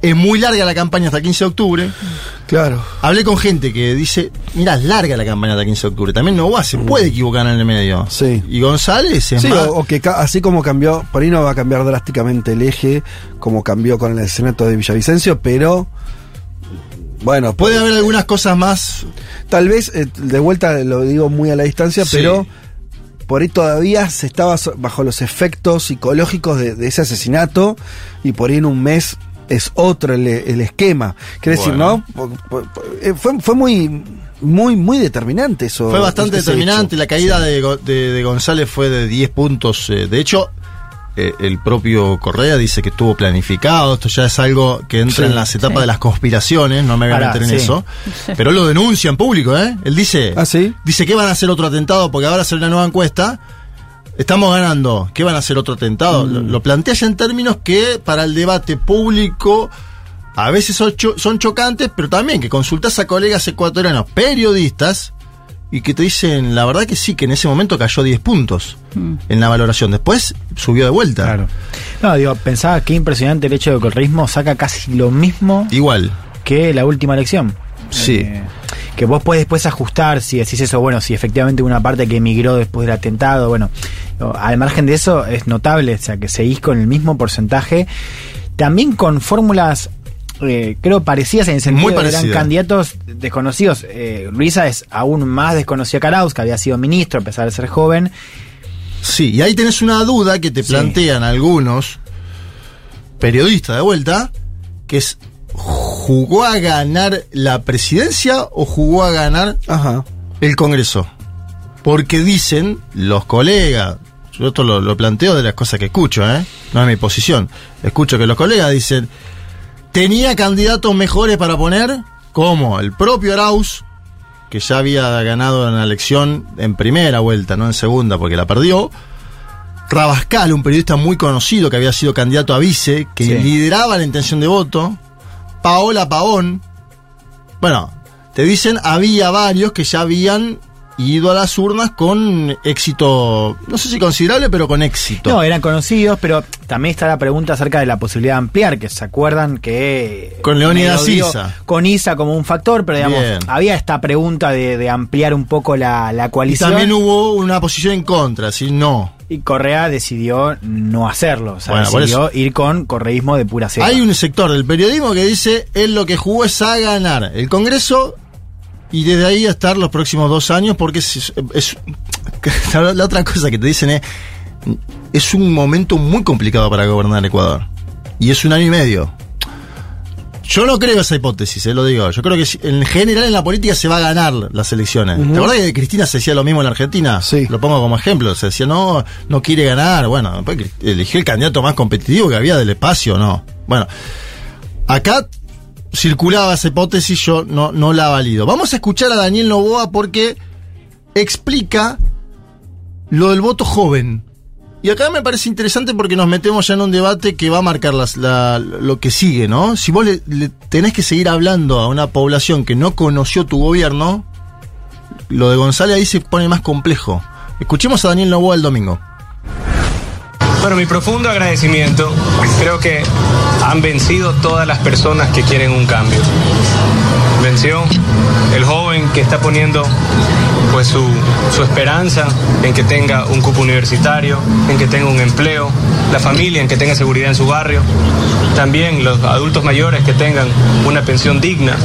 es 0.00 0.14
muy 0.14 0.38
larga 0.38 0.64
la 0.64 0.74
campaña 0.74 1.06
hasta 1.06 1.18
el 1.18 1.24
15 1.24 1.44
de 1.44 1.48
octubre. 1.48 1.90
Claro. 2.46 2.82
Hablé 3.02 3.24
con 3.24 3.36
gente 3.36 3.72
que 3.72 3.94
dice, 3.94 4.30
mira, 4.54 4.76
es 4.76 4.84
larga 4.84 5.16
la 5.16 5.24
campaña 5.24 5.52
hasta 5.54 5.62
el 5.62 5.66
15 5.68 5.82
de 5.82 5.88
octubre. 5.88 6.12
También 6.12 6.36
Novoa 6.36 6.62
se 6.64 6.78
puede 6.78 7.06
equivocar 7.06 7.46
en 7.46 7.58
el 7.58 7.64
medio. 7.64 8.06
Sí. 8.08 8.42
Y 8.48 8.60
González 8.60 9.32
es 9.32 9.42
Sí, 9.42 9.48
más... 9.48 9.66
o, 9.68 9.78
o 9.78 9.84
que 9.84 10.00
así 10.16 10.40
como 10.40 10.62
cambió, 10.62 11.04
por 11.12 11.22
ahí 11.22 11.30
no 11.30 11.42
va 11.42 11.50
a 11.50 11.54
cambiar 11.54 11.84
drásticamente 11.84 12.52
el 12.52 12.62
eje, 12.62 13.02
como 13.38 13.62
cambió 13.64 13.98
con 13.98 14.18
el 14.18 14.28
Senato 14.28 14.64
de 14.66 14.76
Villavicencio, 14.76 15.40
pero 15.40 15.88
bueno, 17.22 17.52
Puede 17.54 17.74
puede 17.74 17.78
haber 17.86 17.98
algunas 17.98 18.24
cosas 18.26 18.56
más... 18.56 19.06
tal 19.48 19.68
vez, 19.68 19.90
eh, 19.94 20.06
de 20.18 20.38
vuelta 20.38 20.78
lo 20.84 21.00
digo 21.02 21.28
muy 21.28 21.50
a 21.50 21.56
la 21.56 21.64
distancia, 21.64 22.04
Sí. 22.04 22.16
pero 22.18 22.46
por 23.26 23.42
ahí 23.42 23.48
todavía 23.48 24.08
se 24.08 24.26
estaba 24.26 24.54
bajo 24.76 25.02
los 25.04 25.20
efectos 25.20 25.82
psicológicos 25.84 26.58
de, 26.58 26.74
de 26.74 26.86
ese 26.86 27.02
asesinato 27.02 27.76
y 28.24 28.32
por 28.32 28.50
ahí 28.50 28.56
en 28.56 28.64
un 28.64 28.82
mes 28.82 29.18
es 29.48 29.70
otro 29.74 30.14
el, 30.14 30.26
el 30.26 30.60
esquema. 30.60 31.14
Quiere 31.40 31.58
decir. 31.58 31.74
¿no? 31.74 32.04
Eh, 33.02 33.14
fue, 33.16 33.40
fue 33.40 33.54
muy, 33.54 34.02
muy, 34.40 34.76
muy 34.76 34.98
determinante 34.98 35.66
eso. 35.66 35.90
Fue 35.90 35.98
bastante 36.00 36.36
determinante. 36.36 36.96
La 36.96 37.06
caída 37.06 37.40
de, 37.40 37.60
de- 37.84 38.12
de 38.12 38.22
González 38.22 38.68
fue 38.68 38.88
de 38.88 39.06
10 39.08 39.30
puntos. 39.30 39.88
eh, 39.90 40.06
de 40.06 40.20
hecho, 40.20 40.50
eh, 41.16 41.32
el 41.40 41.58
propio 41.60 42.18
Correa 42.20 42.56
dice 42.56 42.80
que 42.80 42.90
estuvo 42.90 43.16
planificado. 43.16 43.94
Esto 43.94 44.08
ya 44.08 44.26
es 44.26 44.38
algo 44.38 44.82
que 44.88 45.00
entra 45.00 45.24
Sí, 45.24 45.30
en 45.30 45.34
las 45.34 45.52
etapas 45.54 45.78
sí. 45.78 45.80
de 45.80 45.86
las 45.88 45.98
conspiraciones. 45.98 46.84
No 46.84 46.96
me 46.96 47.08
voy 47.12 47.22
a 47.22 47.26
meter 47.28 47.42
en 47.42 47.48
sí. 47.48 47.56
eso. 47.56 47.84
Pero 48.36 48.50
él 48.50 48.56
lo 48.56 48.66
denuncia 48.66 49.10
en 49.10 49.16
público, 49.16 49.56
¿eh? 49.58 49.76
Él 49.84 49.94
dice. 49.96 50.34
¿Ah, 50.36 50.46
sí? 50.46 50.72
Dice 50.84 51.04
que 51.06 51.14
van 51.16 51.26
a 51.26 51.32
hacer 51.32 51.50
otro 51.50 51.66
atentado 51.66 52.10
porque 52.10 52.26
ahora 52.26 52.42
hacer 52.42 52.58
una 52.58 52.68
nueva 52.68 52.84
encuesta. 52.86 53.40
Estamos 54.18 54.52
ganando. 54.54 55.08
¿Qué 55.14 55.22
van 55.24 55.34
a 55.36 55.38
hacer 55.38 55.56
otro 55.58 55.74
atentado? 55.74 56.26
Lo, 56.26 56.40
lo 56.40 56.62
plantea 56.62 56.92
ya 56.94 57.06
en 57.06 57.16
términos 57.16 57.58
que 57.64 58.00
para 58.04 58.24
el 58.24 58.34
debate 58.34 58.76
público 58.76 59.70
a 60.36 60.50
veces 60.50 60.76
son, 60.76 60.94
cho- 60.96 61.16
son 61.18 61.38
chocantes, 61.38 61.90
pero 61.96 62.08
también 62.08 62.40
que 62.40 62.48
consultas 62.48 62.98
a 62.98 63.06
colegas 63.06 63.46
ecuatorianos 63.48 64.06
periodistas 64.10 65.12
y 65.70 65.82
que 65.82 65.94
te 65.94 66.02
dicen 66.02 66.54
la 66.54 66.64
verdad 66.64 66.84
que 66.86 66.96
sí, 66.96 67.14
que 67.14 67.26
en 67.26 67.32
ese 67.32 67.46
momento 67.46 67.78
cayó 67.78 68.02
10 68.02 68.20
puntos 68.20 68.76
en 68.94 69.38
la 69.40 69.48
valoración. 69.48 69.90
Después 69.92 70.34
subió 70.56 70.84
de 70.84 70.90
vuelta. 70.90 71.24
Claro. 71.24 71.48
No, 72.02 72.14
digo, 72.16 72.34
pensaba 72.36 72.80
que 72.80 72.94
impresionante 72.94 73.46
el 73.46 73.52
hecho 73.52 73.70
de 73.70 73.78
que 73.78 73.86
el 73.86 73.92
correísmo 73.92 74.26
saca 74.26 74.54
casi 74.56 74.94
lo 74.94 75.10
mismo 75.10 75.68
Igual. 75.70 76.10
que 76.44 76.72
la 76.74 76.84
última 76.86 77.14
elección. 77.14 77.54
Sí. 77.90 78.16
Eh, 78.16 78.42
que 78.98 79.06
vos 79.06 79.22
podés 79.22 79.42
después 79.42 79.64
ajustar 79.64 80.20
si 80.20 80.38
decís 80.38 80.60
eso, 80.60 80.80
bueno, 80.80 81.00
si 81.00 81.14
efectivamente 81.14 81.62
una 81.62 81.80
parte 81.80 82.08
que 82.08 82.16
emigró 82.16 82.56
después 82.56 82.84
del 82.84 82.96
atentado, 82.96 83.48
bueno, 83.48 83.70
al 84.34 84.56
margen 84.58 84.86
de 84.86 84.94
eso 84.94 85.24
es 85.24 85.46
notable, 85.46 85.94
o 85.94 85.98
sea, 85.98 86.16
que 86.16 86.26
seguís 86.28 86.58
con 86.58 86.80
el 86.80 86.88
mismo 86.88 87.16
porcentaje, 87.16 87.86
también 88.56 88.96
con 88.96 89.20
fórmulas, 89.20 89.90
eh, 90.40 90.76
creo, 90.80 91.04
parecidas 91.04 91.46
en 91.46 91.54
el 91.54 91.60
sentido 91.60 91.84
Muy 91.92 91.94
de 91.94 92.02
que 92.02 92.08
eran 92.16 92.28
candidatos 92.30 92.96
desconocidos. 93.06 93.86
Eh, 93.88 94.28
Luisa 94.32 94.66
es 94.66 94.84
aún 94.90 95.28
más 95.28 95.54
desconocida 95.54 96.00
que 96.00 96.06
Arauz, 96.08 96.34
que 96.34 96.40
había 96.42 96.58
sido 96.58 96.76
ministro 96.76 97.20
a 97.20 97.22
pesar 97.22 97.44
de 97.44 97.52
ser 97.52 97.68
joven. 97.68 98.10
Sí, 99.00 99.30
y 99.30 99.42
ahí 99.42 99.54
tenés 99.54 99.80
una 99.80 100.02
duda 100.02 100.40
que 100.40 100.50
te 100.50 100.64
Sí. 100.64 100.72
plantean 100.72 101.22
algunos 101.22 102.00
periodistas 103.20 103.76
de 103.76 103.82
vuelta, 103.82 104.32
que 104.88 104.96
es, 104.98 105.18
¿jugó 105.58 106.44
a 106.44 106.58
ganar 106.58 107.24
la 107.32 107.62
presidencia 107.62 108.42
o 108.52 108.64
jugó 108.64 109.04
a 109.04 109.10
ganar 109.10 109.58
Ajá. 109.66 110.04
el 110.40 110.56
Congreso? 110.56 111.06
Porque 111.82 112.20
dicen 112.20 112.78
los 112.94 113.24
colegas, 113.24 113.96
yo 114.32 114.48
esto 114.48 114.62
lo, 114.64 114.80
lo 114.80 114.96
planteo 114.96 115.34
de 115.34 115.42
las 115.42 115.54
cosas 115.54 115.78
que 115.78 115.86
escucho, 115.86 116.28
¿eh? 116.28 116.44
no 116.72 116.80
es 116.82 116.86
mi 116.86 116.96
posición, 116.96 117.48
escucho 117.82 118.18
que 118.18 118.26
los 118.26 118.36
colegas 118.36 118.70
dicen, 118.70 119.08
tenía 119.92 120.36
candidatos 120.36 120.94
mejores 120.94 121.36
para 121.36 121.56
poner, 121.56 121.98
como 122.32 122.78
el 122.80 122.92
propio 122.92 123.32
Arauz, 123.34 123.84
que 124.50 124.60
ya 124.60 124.78
había 124.78 125.22
ganado 125.22 125.68
en 125.68 125.76
la 125.76 125.84
elección 125.84 126.46
en 126.56 126.74
primera 126.74 127.20
vuelta, 127.20 127.56
no 127.56 127.66
en 127.66 127.74
segunda, 127.74 128.16
porque 128.16 128.36
la 128.36 128.46
perdió. 128.46 128.90
Rabascal, 129.90 130.52
un 130.52 130.62
periodista 130.62 130.96
muy 130.96 131.16
conocido 131.16 131.70
que 131.70 131.76
había 131.76 131.92
sido 131.92 132.12
candidato 132.12 132.54
a 132.54 132.58
vice, 132.58 133.08
que 133.14 133.24
Sí. 133.24 133.34
lideraba 133.34 133.96
la 133.96 134.04
intención 134.04 134.38
de 134.40 134.46
voto. 134.46 134.96
Paola 135.62 136.08
Pavón. 136.08 136.62
Bueno, 137.60 137.90
te 138.34 138.44
dicen, 138.44 138.78
había 138.82 139.30
varios 139.30 139.72
que 139.72 139.84
ya 139.84 140.00
habían 140.02 140.58
ido 141.00 141.30
a 141.30 141.34
las 141.34 141.56
urnas 141.58 141.92
con 141.92 142.56
éxito, 142.64 143.56
no 143.68 143.78
sé 143.78 143.88
si 143.88 144.00
considerable, 144.00 144.50
pero 144.50 144.66
con 144.66 144.82
éxito. 144.82 145.30
No, 145.30 145.42
eran 145.44 145.60
conocidos, 145.60 146.18
pero 146.20 146.42
también 146.66 146.90
está 146.90 147.06
la 147.06 147.18
pregunta 147.18 147.52
acerca 147.52 147.78
de 147.78 147.86
la 147.86 147.98
posibilidad 147.98 148.34
de 148.34 148.38
ampliar, 148.38 148.78
que 148.80 148.88
se 148.88 149.04
acuerdan 149.04 149.58
que... 149.58 150.38
Con 150.42 150.58
Leónidas 150.58 151.06
Issa. 151.08 151.54
Con 151.66 151.86
Isa 151.86 152.16
como 152.16 152.34
un 152.34 152.44
factor, 152.44 152.84
pero 152.84 152.98
digamos, 152.98 153.20
Bien. 153.20 153.38
había 153.46 153.76
esta 153.76 154.00
pregunta 154.00 154.50
de, 154.50 154.76
de 154.76 154.90
ampliar 154.90 155.34
un 155.34 155.44
poco 155.46 155.76
la, 155.76 156.12
la 156.12 156.26
y 156.26 156.30
coalición. 156.30 156.70
también 156.70 156.90
hubo 156.92 157.34
una 157.34 157.60
posición 157.60 157.94
en 157.94 158.02
contra, 158.02 158.50
si 158.50 158.72
no. 158.72 159.12
Y 159.30 159.40
Correa 159.40 159.90
decidió 159.90 160.56
no 160.62 161.08
hacerlo, 161.08 161.54
o 161.54 161.60
sea, 161.60 161.74
Bueno, 161.74 161.90
decidió 161.90 162.30
ir 162.32 162.52
con 162.54 162.86
correísmo 162.86 163.36
de 163.36 163.44
pura 163.44 163.68
cepa. 163.68 163.86
Hay 163.86 164.00
un 164.00 164.14
sector 164.14 164.50
del 164.50 164.64
periodismo 164.64 165.12
que 165.12 165.24
dice, 165.24 165.68
él 165.74 165.94
lo 165.94 166.06
que 166.06 166.16
jugó 166.16 166.44
es 166.44 166.62
a 166.62 166.78
ganar 166.78 167.32
el 167.34 167.48
Congreso 167.48 168.14
y 168.90 169.04
desde 169.04 169.26
ahí 169.26 169.46
a 169.46 169.50
estar 169.50 169.76
los 169.76 169.90
próximos 169.90 170.30
dos 170.30 170.50
años, 170.50 170.76
porque 170.76 171.00
es, 171.00 171.32
la 172.72 173.04
otra 173.04 173.22
cosa 173.22 173.50
que 173.50 173.58
te 173.58 173.66
dicen 173.66 173.90
es, 173.90 174.00
es 175.12 175.34
un 175.34 175.52
momento 175.52 175.98
muy 175.98 176.24
complicado 176.24 176.70
para 176.70 176.86
gobernar 176.86 177.24
Ecuador. 177.24 177.66
Y 178.18 178.30
es 178.30 178.44
un 178.44 178.52
año 178.52 178.64
y 178.66 178.70
medio. 178.70 179.12
Yo 180.48 180.64
no 180.64 180.78
creo 180.78 181.02
esa 181.02 181.14
hipótesis, 181.14 181.66
eh, 181.66 181.74
lo 181.74 181.84
digo. 181.84 182.10
Yo 182.10 182.22
creo 182.22 182.34
que 182.34 182.46
en 182.66 182.82
general 182.86 183.24
en 183.24 183.32
la 183.32 183.44
política 183.44 183.74
se 183.74 183.86
va 183.86 183.98
a 183.98 184.00
ganar 184.00 184.32
las 184.32 184.72
elecciones. 184.72 185.18
¿Te 185.18 185.36
acuerdas 185.36 185.58
que 185.58 185.74
Cristina 185.74 186.06
se 186.06 186.18
decía 186.18 186.34
lo 186.34 186.42
mismo 186.42 186.62
en 186.62 186.64
la 186.64 186.70
Argentina? 186.70 187.20
Sí. 187.20 187.46
Lo 187.50 187.60
pongo 187.60 187.78
como 187.82 187.96
ejemplo. 187.96 188.34
Se 188.34 188.46
decía, 188.46 188.64
no, 188.64 189.04
no 189.28 189.42
quiere 189.42 189.64
ganar. 189.64 190.08
Bueno, 190.08 190.42
eligió 190.80 191.18
el 191.18 191.26
candidato 191.26 191.60
más 191.60 191.74
competitivo 191.74 192.30
que 192.30 192.36
había 192.36 192.56
del 192.56 192.70
espacio, 192.70 193.18
¿no? 193.18 193.44
Bueno, 193.66 193.86
acá 194.86 195.28
circulaba 195.94 196.54
esa 196.54 196.68
hipótesis, 196.68 197.20
yo 197.20 197.44
no, 197.44 197.70
no 197.70 197.92
la 197.92 198.08
valido. 198.08 198.46
Vamos 198.46 198.72
a 198.72 198.76
escuchar 198.76 199.12
a 199.12 199.16
Daniel 199.16 199.50
Novoa 199.50 199.90
porque 199.90 200.38
explica 201.14 201.98
lo 203.10 203.30
del 203.30 203.42
voto 203.42 203.66
joven. 203.66 204.24
Y 204.88 204.90
acá 204.90 205.10
me 205.10 205.20
parece 205.20 205.50
interesante 205.50 205.92
porque 205.92 206.16
nos 206.16 206.26
metemos 206.28 206.66
ya 206.66 206.72
en 206.72 206.80
un 206.80 206.90
debate 206.90 207.36
que 207.36 207.50
va 207.50 207.58
a 207.58 207.60
marcar 207.60 207.92
lo 207.92 208.98
que 208.98 209.10
sigue, 209.10 209.46
¿no? 209.46 209.76
Si 209.76 209.92
vos 209.92 210.06
le 210.06 210.48
tenés 210.70 210.94
que 210.94 211.02
seguir 211.02 211.28
hablando 211.28 211.78
a 211.80 211.88
una 211.88 212.06
población 212.06 212.64
que 212.64 212.74
no 212.74 212.94
conoció 212.94 213.44
tu 213.44 213.58
gobierno, 213.58 214.24
lo 215.28 215.50
de 215.50 215.56
González 215.58 215.96
ahí 215.96 216.06
se 216.06 216.20
pone 216.20 216.48
más 216.48 216.62
complejo. 216.62 217.22
Escuchemos 217.60 218.02
a 218.06 218.08
Daniel 218.08 218.30
Novoa 218.30 218.54
el 218.54 218.62
domingo. 218.62 218.98
Bueno, 220.62 220.76
mi 220.76 220.86
profundo 220.86 221.28
agradecimiento. 221.28 222.10
Creo 222.58 222.78
que 222.78 223.02
han 223.62 223.82
vencido 223.82 224.32
todas 224.40 224.66
las 224.66 224.78
personas 224.78 225.28
que 225.34 225.42
quieren 225.42 225.70
un 225.70 225.84
cambio. 225.84 226.20
Venció 227.42 227.84
el 228.54 228.64
joven 228.64 229.08
que 229.10 229.20
está 229.20 229.38
poniendo 229.40 229.82
pues 230.72 230.86
su, 230.86 231.04
su 231.54 231.62
esperanza 231.62 232.26
en 232.62 232.74
que 232.74 232.84
tenga 232.84 233.26
un 233.26 233.40
cupo 233.40 233.62
universitario, 233.62 234.38
en 234.68 234.78
que 234.78 234.86
tenga 234.86 235.08
un 235.08 235.20
empleo, 235.20 235.70
la 236.12 236.18
familia 236.18 236.60
en 236.60 236.68
que 236.68 236.76
tenga 236.76 236.94
seguridad 236.94 237.28
en 237.28 237.34
su 237.34 237.46
barrio, 237.46 237.82
también 238.54 239.04
los 239.04 239.22
adultos 239.22 239.62
mayores 239.62 240.02
que 240.04 240.12
tengan 240.12 240.48
una 240.86 241.02
pensión 241.02 241.40
digna, 241.40 241.76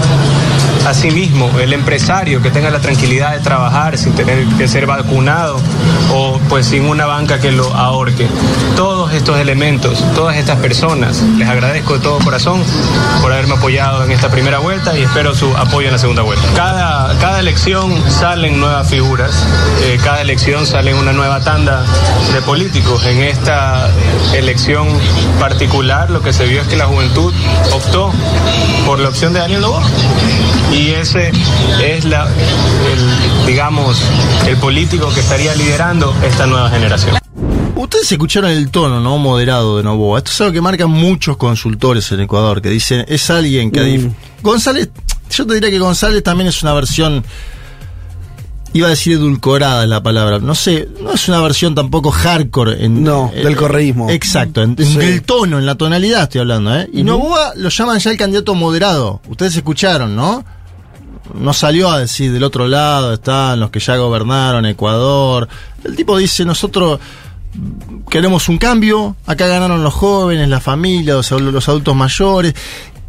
asimismo 0.87 1.49
el 1.59 1.71
empresario 1.71 2.41
que 2.41 2.49
tenga 2.49 2.69
la 2.69 2.79
tranquilidad 2.79 3.31
de 3.33 3.39
trabajar 3.39 3.97
sin 3.97 4.13
tener 4.13 4.45
que 4.57 4.67
ser 4.67 4.85
vacunado 4.85 5.59
o 6.11 6.39
pues 6.49 6.65
sin 6.65 6.85
una 6.85 7.05
banca 7.05 7.39
que 7.39 7.51
lo 7.51 7.73
ahorque. 7.75 8.27
Todos 8.75 9.13
estos 9.13 9.37
elementos, 9.37 10.03
todas 10.15 10.35
estas 10.35 10.57
personas, 10.57 11.21
les 11.37 11.47
agradezco 11.47 11.93
de 11.93 11.99
todo 11.99 12.19
corazón 12.19 12.61
por 13.21 13.31
haberme 13.31 13.53
apoyado 13.53 14.03
en 14.03 14.11
esta 14.11 14.29
primera 14.29 14.59
vuelta 14.59 14.97
y 14.97 15.03
espero 15.03 15.35
su 15.35 15.55
apoyo 15.55 15.87
en 15.87 15.93
la 15.93 15.99
segunda 15.99 16.23
vuelta. 16.23 16.42
Cada, 16.55 17.17
cada 17.19 17.39
elección 17.39 17.91
salen 18.11 18.59
nuevas 18.59 18.87
figuras, 18.87 19.45
eh, 19.83 19.97
cada 20.03 20.21
elección 20.21 20.65
sale 20.65 20.93
una 20.93 21.11
nueva 21.11 21.39
tanda 21.43 21.83
de 22.31 22.41
políticos. 22.41 23.05
En 23.05 23.23
esta 23.23 23.89
elección 24.33 24.87
particular 25.39 26.09
lo 26.09 26.21
que 26.21 26.31
se 26.31 26.45
vio 26.45 26.61
es 26.61 26.67
que 26.67 26.77
la 26.77 26.85
juventud 26.85 27.33
optó 27.73 28.11
por 28.85 28.99
la 28.99 29.09
opción 29.09 29.33
de 29.33 29.39
Daniel 29.39 29.61
Noboa 29.61 29.83
y 30.71 30.89
ese 30.89 31.31
es 31.81 32.05
la, 32.05 32.27
el, 32.27 33.45
digamos, 33.45 34.01
el 34.47 34.57
político 34.57 35.13
que 35.13 35.19
estaría 35.19 35.55
liderando 35.55 36.13
esta 36.23 36.45
nueva 36.45 36.69
generación. 36.69 37.17
Ustedes 37.75 38.11
escucharon 38.11 38.51
el 38.51 38.69
tono, 38.69 38.99
¿no? 38.99 39.17
Moderado 39.17 39.77
de 39.77 39.83
Novoa. 39.83 40.19
Esto 40.19 40.31
es 40.31 40.41
algo 40.41 40.53
que 40.53 40.61
marcan 40.61 40.89
muchos 40.89 41.37
consultores 41.37 42.11
en 42.11 42.21
Ecuador, 42.21 42.61
que 42.61 42.69
dicen, 42.69 43.05
es 43.07 43.29
alguien 43.29 43.71
que... 43.71 43.97
Mm. 43.97 44.15
González, 44.41 44.89
yo 45.33 45.45
te 45.45 45.55
diría 45.55 45.69
que 45.69 45.79
González 45.79 46.23
también 46.23 46.47
es 46.47 46.61
una 46.63 46.73
versión... 46.73 47.23
Iba 48.75 48.87
a 48.87 48.89
decir 48.89 49.13
edulcorada 49.13 49.85
la 49.85 50.01
palabra. 50.01 50.39
No 50.39 50.55
sé, 50.55 50.89
no 50.99 51.13
es 51.13 51.27
una 51.27 51.39
versión 51.41 51.75
tampoco 51.75 52.09
hardcore. 52.09 52.83
En, 52.83 53.03
No, 53.03 53.31
eh, 53.31 53.43
del 53.43 53.55
correísmo. 53.55 54.09
Exacto, 54.09 54.63
en, 54.63 54.75
el 54.79 55.21
tono, 55.21 55.59
en 55.59 55.67
la 55.67 55.75
tonalidad 55.75 56.23
estoy 56.23 56.41
hablando, 56.41 56.75
¿eh? 56.75 56.89
Y 56.91 57.03
Novoa 57.03 57.53
lo 57.55 57.69
llaman 57.69 57.99
ya 57.99 58.09
el 58.09 58.17
candidato 58.17 58.55
moderado. 58.55 59.21
Ustedes 59.29 59.55
escucharon, 59.55 60.15
¿no? 60.15 60.43
no 61.33 61.53
salió 61.53 61.89
a 61.89 61.99
decir 61.99 62.31
del 62.31 62.43
otro 62.43 62.67
lado 62.67 63.13
están 63.13 63.59
los 63.59 63.69
que 63.69 63.79
ya 63.79 63.95
gobernaron 63.95 64.65
Ecuador. 64.65 65.47
El 65.83 65.95
tipo 65.95 66.17
dice, 66.17 66.45
nosotros 66.45 66.99
queremos 68.09 68.49
un 68.49 68.57
cambio, 68.57 69.15
acá 69.25 69.47
ganaron 69.47 69.83
los 69.83 69.93
jóvenes, 69.93 70.49
la 70.49 70.59
familia, 70.59 71.13
los, 71.13 71.31
los 71.31 71.69
adultos 71.69 71.95
mayores. 71.95 72.53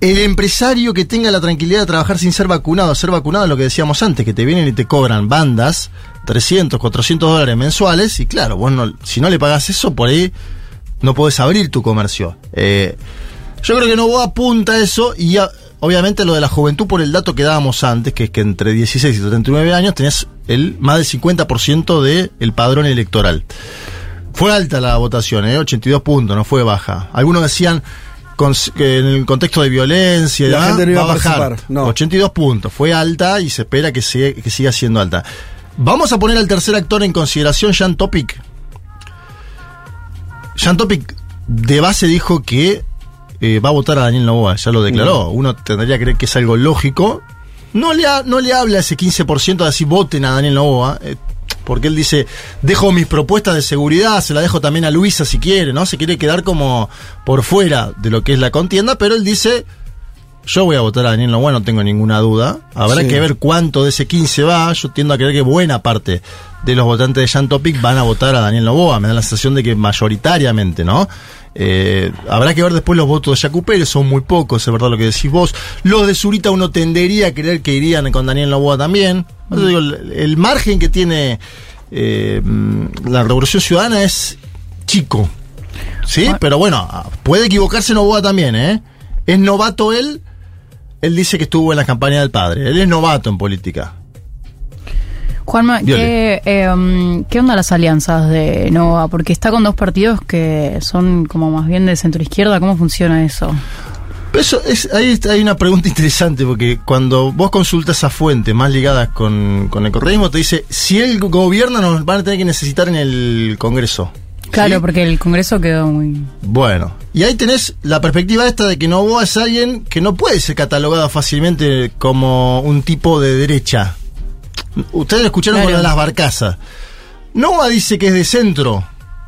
El 0.05 0.19
empresario 0.19 0.93
que 0.93 1.07
tenga 1.07 1.31
la 1.31 1.41
tranquilidad 1.41 1.81
de 1.81 1.87
trabajar 1.87 2.19
sin 2.19 2.31
ser 2.31 2.47
vacunado, 2.47 2.95
ser 2.95 3.11
vacunado 3.11 3.47
es 3.47 3.49
lo 3.49 3.57
que 3.57 3.63
decíamos 3.63 4.03
antes, 4.03 4.27
que 4.27 4.35
te 4.35 4.45
vienen 4.45 4.69
y 4.69 4.73
te 4.73 4.85
cobran 4.85 5.31
bandas, 5.31 5.91
300, 6.27 6.79
400 6.79 7.27
dólares 7.27 7.57
mensuales, 7.57 8.21
y 8.21 8.27
claro, 8.27 8.59
vos 8.59 8.71
si 9.03 9.23
no 9.23 9.31
le 9.31 9.39
pagas 9.39 9.71
eso, 9.71 9.95
por 9.95 10.11
ahí 10.11 10.31
no 11.01 11.15
podés 11.15 11.41
abrir 11.41 11.71
tu 11.71 11.81
comercio. 11.81 12.37
Eh, 12.53 12.99
yo 13.63 13.77
creo 13.77 13.89
que 13.89 13.97
no 13.97 14.21
apunta 14.21 14.73
a 14.73 14.79
eso 14.79 15.15
y 15.17 15.39
obviamente 15.81 16.27
lo 16.27 16.35
de 16.35 16.43
la 16.43 16.49
juventud 16.49 16.87
por 16.87 17.01
el 17.01 17.11
dato 17.11 17.35
que 17.35 17.45
dábamos 17.45 17.83
antes, 17.83 18.13
que 18.13 18.25
es 18.25 18.31
que 18.31 18.43
entre 18.43 18.75
16 18.75 19.17
y 19.17 19.21
39 19.21 19.73
años 19.73 19.95
tenés 19.95 20.27
el 20.49 20.77
más 20.81 20.99
del 20.99 21.07
50% 21.07 22.03
del 22.03 22.31
el 22.41 22.53
padrón 22.53 22.85
electoral. 22.85 23.45
Fue 24.35 24.53
alta 24.53 24.83
la 24.83 24.99
votación, 24.99 25.47
¿eh? 25.47 25.57
82 25.57 26.03
puntos, 26.03 26.37
no 26.37 26.45
fue 26.45 26.63
baja. 26.63 27.09
Algunos 27.15 27.41
decían 27.41 27.83
con- 28.37 28.55
en 28.77 29.07
el 29.07 29.27
contexto 29.27 29.63
de 29.63 29.69
violencia 29.69 30.47
y 30.47 30.51
La 30.51 30.57
demás, 30.59 30.69
gente 30.77 30.87
no 30.87 30.93
iba 30.93 31.05
va 31.05 31.13
a 31.13 31.15
bajar. 31.15 31.39
participar, 31.39 31.71
no. 31.71 31.85
82 31.87 32.31
puntos, 32.31 32.73
fue 32.73 32.93
alta 32.93 33.41
y 33.41 33.51
se 33.51 33.63
espera 33.63 33.93
que, 33.93 34.01
siga- 34.03 34.35
que 34.43 34.51
siga 34.51 34.73
siendo 34.73 35.01
alta. 35.01 35.23
Vamos 35.77 36.13
a 36.13 36.19
poner 36.19 36.37
al 36.39 36.47
tercer 36.49 36.75
actor 36.75 37.03
en 37.03 37.13
consideración, 37.13 37.73
Jan 37.73 37.97
Topic. 37.97 38.41
Jan 40.57 40.77
Topic 40.77 41.15
de 41.47 41.81
base 41.81 42.07
dijo 42.07 42.43
que 42.43 42.85
eh, 43.41 43.61
va 43.61 43.69
a 43.71 43.73
votar 43.73 43.99
a 43.99 44.03
Daniel 44.03 44.25
Novoa, 44.27 44.57
ya 44.57 44.71
lo 44.73 44.83
declaró. 44.83 45.29
Uno 45.31 45.55
tendría 45.57 45.99
que 45.99 46.05
creer 46.05 46.17
que 46.17 46.25
es 46.27 46.37
algo 46.37 46.57
lógico. 46.57 47.23
No 47.73 47.93
le, 47.93 48.07
ha- 48.07 48.23
no 48.25 48.41
le 48.41 48.53
habla 48.53 48.79
ese 48.79 48.97
15% 48.97 49.57
de 49.57 49.65
decir 49.65 49.87
voten 49.89 50.25
a 50.25 50.31
Daniel 50.31 50.55
Novoa, 50.55 50.99
eh, 51.03 51.17
porque 51.65 51.89
él 51.89 51.97
dice, 51.97 52.27
dejo 52.63 52.93
mis 52.93 53.07
propuestas 53.07 53.55
de 53.55 53.63
seguridad, 53.63 54.21
se 54.23 54.35
la 54.35 54.41
dejo 54.41 54.61
también 54.61 54.85
a 54.85 54.91
Luisa 54.91 55.25
si 55.25 55.39
quiere, 55.39 55.73
¿no? 55.73 55.87
Se 55.87 55.97
quiere 55.99 56.19
quedar 56.19 56.43
como 56.43 56.89
por 57.25 57.43
fuera 57.43 57.93
de 57.97 58.11
lo 58.11 58.23
que 58.23 58.35
es 58.35 58.39
la 58.39 58.51
contienda, 58.51 58.97
pero 58.97 59.15
él 59.15 59.25
dice, 59.25 59.65
yo 60.47 60.65
voy 60.67 60.77
a 60.77 60.81
votar 60.83 61.07
a 61.07 61.11
Daniel 61.11 61.31
Novoa, 61.31 61.53
no 61.53 61.63
tengo 61.63 61.83
ninguna 61.83 62.19
duda. 62.21 62.59
Habrá 62.75 63.01
Sí. 63.03 63.09
que 63.09 63.19
ver 63.21 63.37
cuánto 63.37 63.83
de 63.83 63.89
ese 63.89 64.07
15 64.07 64.43
va. 64.43 64.71
Yo 64.75 64.91
tiendo 64.91 65.15
a 65.15 65.17
creer 65.17 65.33
que 65.33 65.41
buena 65.41 65.83
parte 65.83 66.21
de 66.65 66.75
los 66.75 66.85
votantes 66.85 67.23
de 67.23 67.29
Jan 67.29 67.49
Topic 67.49 67.81
van 67.81 67.97
a 67.97 68.03
votar 68.03 68.35
a 68.37 68.41
Daniel 68.41 68.65
Novoa. 68.65 69.01
Me 69.01 69.09
da 69.09 69.15
la 69.15 69.23
sensación 69.23 69.55
de 69.55 69.63
que 69.63 69.75
mayoritariamente, 69.75 70.85
¿no? 70.85 71.09
Eh, 71.55 72.13
habrá 72.29 72.53
que 72.55 72.63
ver 72.63 72.73
después 72.75 72.97
los 72.97 73.07
votos 73.07 73.41
de 73.41 73.49
Jacu 73.49 73.63
Pérez, 73.63 73.89
son 73.89 74.07
muy 74.09 74.21
pocos, 74.23 74.67
es 74.67 74.73
verdad 74.73 74.91
lo 74.91 74.99
que 74.99 75.05
decís 75.05 75.31
vos. 75.31 75.55
Los 75.83 76.07
de 76.07 76.15
Zurita 76.15 76.51
uno 76.51 76.71
tendería 76.71 77.29
a 77.29 77.33
creer 77.33 77.63
que 77.63 77.73
irían 77.73 78.11
con 78.13 78.27
Daniel 78.27 78.51
Novoa 78.51 78.77
también. 78.77 79.25
Digo, 79.55 79.79
el, 79.79 80.13
el 80.13 80.37
margen 80.37 80.79
que 80.79 80.89
tiene 80.89 81.39
eh, 81.91 82.43
la 83.05 83.23
Revolución 83.23 83.61
Ciudadana 83.61 84.03
es 84.03 84.39
chico. 84.87 85.29
Sí, 86.05 86.29
pero 86.41 86.59
bueno, 86.59 86.89
puede 87.23 87.47
equivocarse 87.47 87.95
Novoa 87.95 88.21
también, 88.21 88.55
¿eh? 88.57 88.83
Es 89.27 89.39
novato 89.39 89.93
él. 89.93 90.21
Él 91.01 91.17
dice 91.17 91.39
que 91.39 91.45
estuvo 91.45 91.73
en 91.73 91.77
la 91.77 91.85
campaña 91.85 92.21
del 92.21 92.31
padre. 92.31 92.69
Él 92.69 92.81
es 92.81 92.89
novato 92.89 93.31
en 93.31 93.39
política. 93.39 93.95
Juanma. 95.45 95.83
¿qué, 95.83 96.41
eh, 96.45 97.25
¿qué 97.29 97.39
onda 97.39 97.55
las 97.55 97.71
alianzas 97.73 98.29
de 98.31 98.71
Nova? 98.71 99.09
Porque 99.09 99.33
está 99.33 99.51
con 99.51 99.63
dos 99.63 99.75
partidos 99.75 100.21
que 100.23 100.79
son 100.81 101.27
como 101.27 101.51
más 101.51 101.67
bien 101.67 101.87
de 101.87 101.97
centro 101.97 102.23
izquierda. 102.23 102.61
¿Cómo 102.61 102.77
funciona 102.77 103.25
eso? 103.25 103.55
Pero 104.35 104.43
eso 104.43 104.61
es, 104.65 104.89
ahí 104.93 105.11
está- 105.13 105.31
hay 105.31 105.41
una 105.41 105.57
pregunta 105.57 105.89
interesante, 105.89 106.45
porque 106.45 106.81
cuando 106.85 107.31
vos 107.31 107.51
consultas 107.53 108.03
a 108.03 108.11
fuentes 108.11 108.53
más 108.53 108.73
ligadas 108.73 109.11
con, 109.11 109.69
con 109.71 109.87
el 109.87 109.93
correísmo, 109.93 110.29
te 110.29 110.39
dice, 110.39 110.65
si 110.69 111.01
él 111.01 111.21
gobierna 111.21 111.81
nos 111.81 112.05
van 112.05 112.19
a 112.19 112.25
tener 112.25 112.41
que 112.41 112.45
necesitar 112.45 112.89
en 112.89 112.97
el 112.97 113.55
Congreso. 113.61 114.11
Claro, 114.51 114.75
¿Sí? 114.75 114.81
porque 114.81 115.05
el 115.05 115.21
Congreso 115.21 115.61
quedó 115.61 115.87
muy... 115.87 116.21
Bueno, 116.43 116.95
y 117.13 117.23
ahí 117.23 117.35
tenés 117.35 117.77
la 117.83 118.01
perspectiva 118.01 118.45
esta 118.49 118.67
de 118.67 118.77
que 118.77 118.89
Novoa 118.89 119.23
es 119.23 119.37
alguien 119.37 119.85
que 119.85 120.01
no 120.01 120.17
puede 120.17 120.41
ser 120.41 120.57
catalogado 120.57 121.09
fácilmente 121.09 121.93
como 121.97 122.59
un 122.61 122.83
tipo 122.83 123.21
de 123.21 123.35
derecha. 123.35 123.95
Ustedes 124.91 125.23
lo 125.23 125.27
escucharon 125.29 125.61
con 125.61 125.69
Claro. 125.69 125.79
de 125.79 125.89
las 125.89 125.97
barcazas. 125.97 126.57
Nova 127.35 127.69
dice 127.69 127.99
que 127.99 128.09
es 128.09 128.15
de 128.15 128.25
centro. 128.25 128.85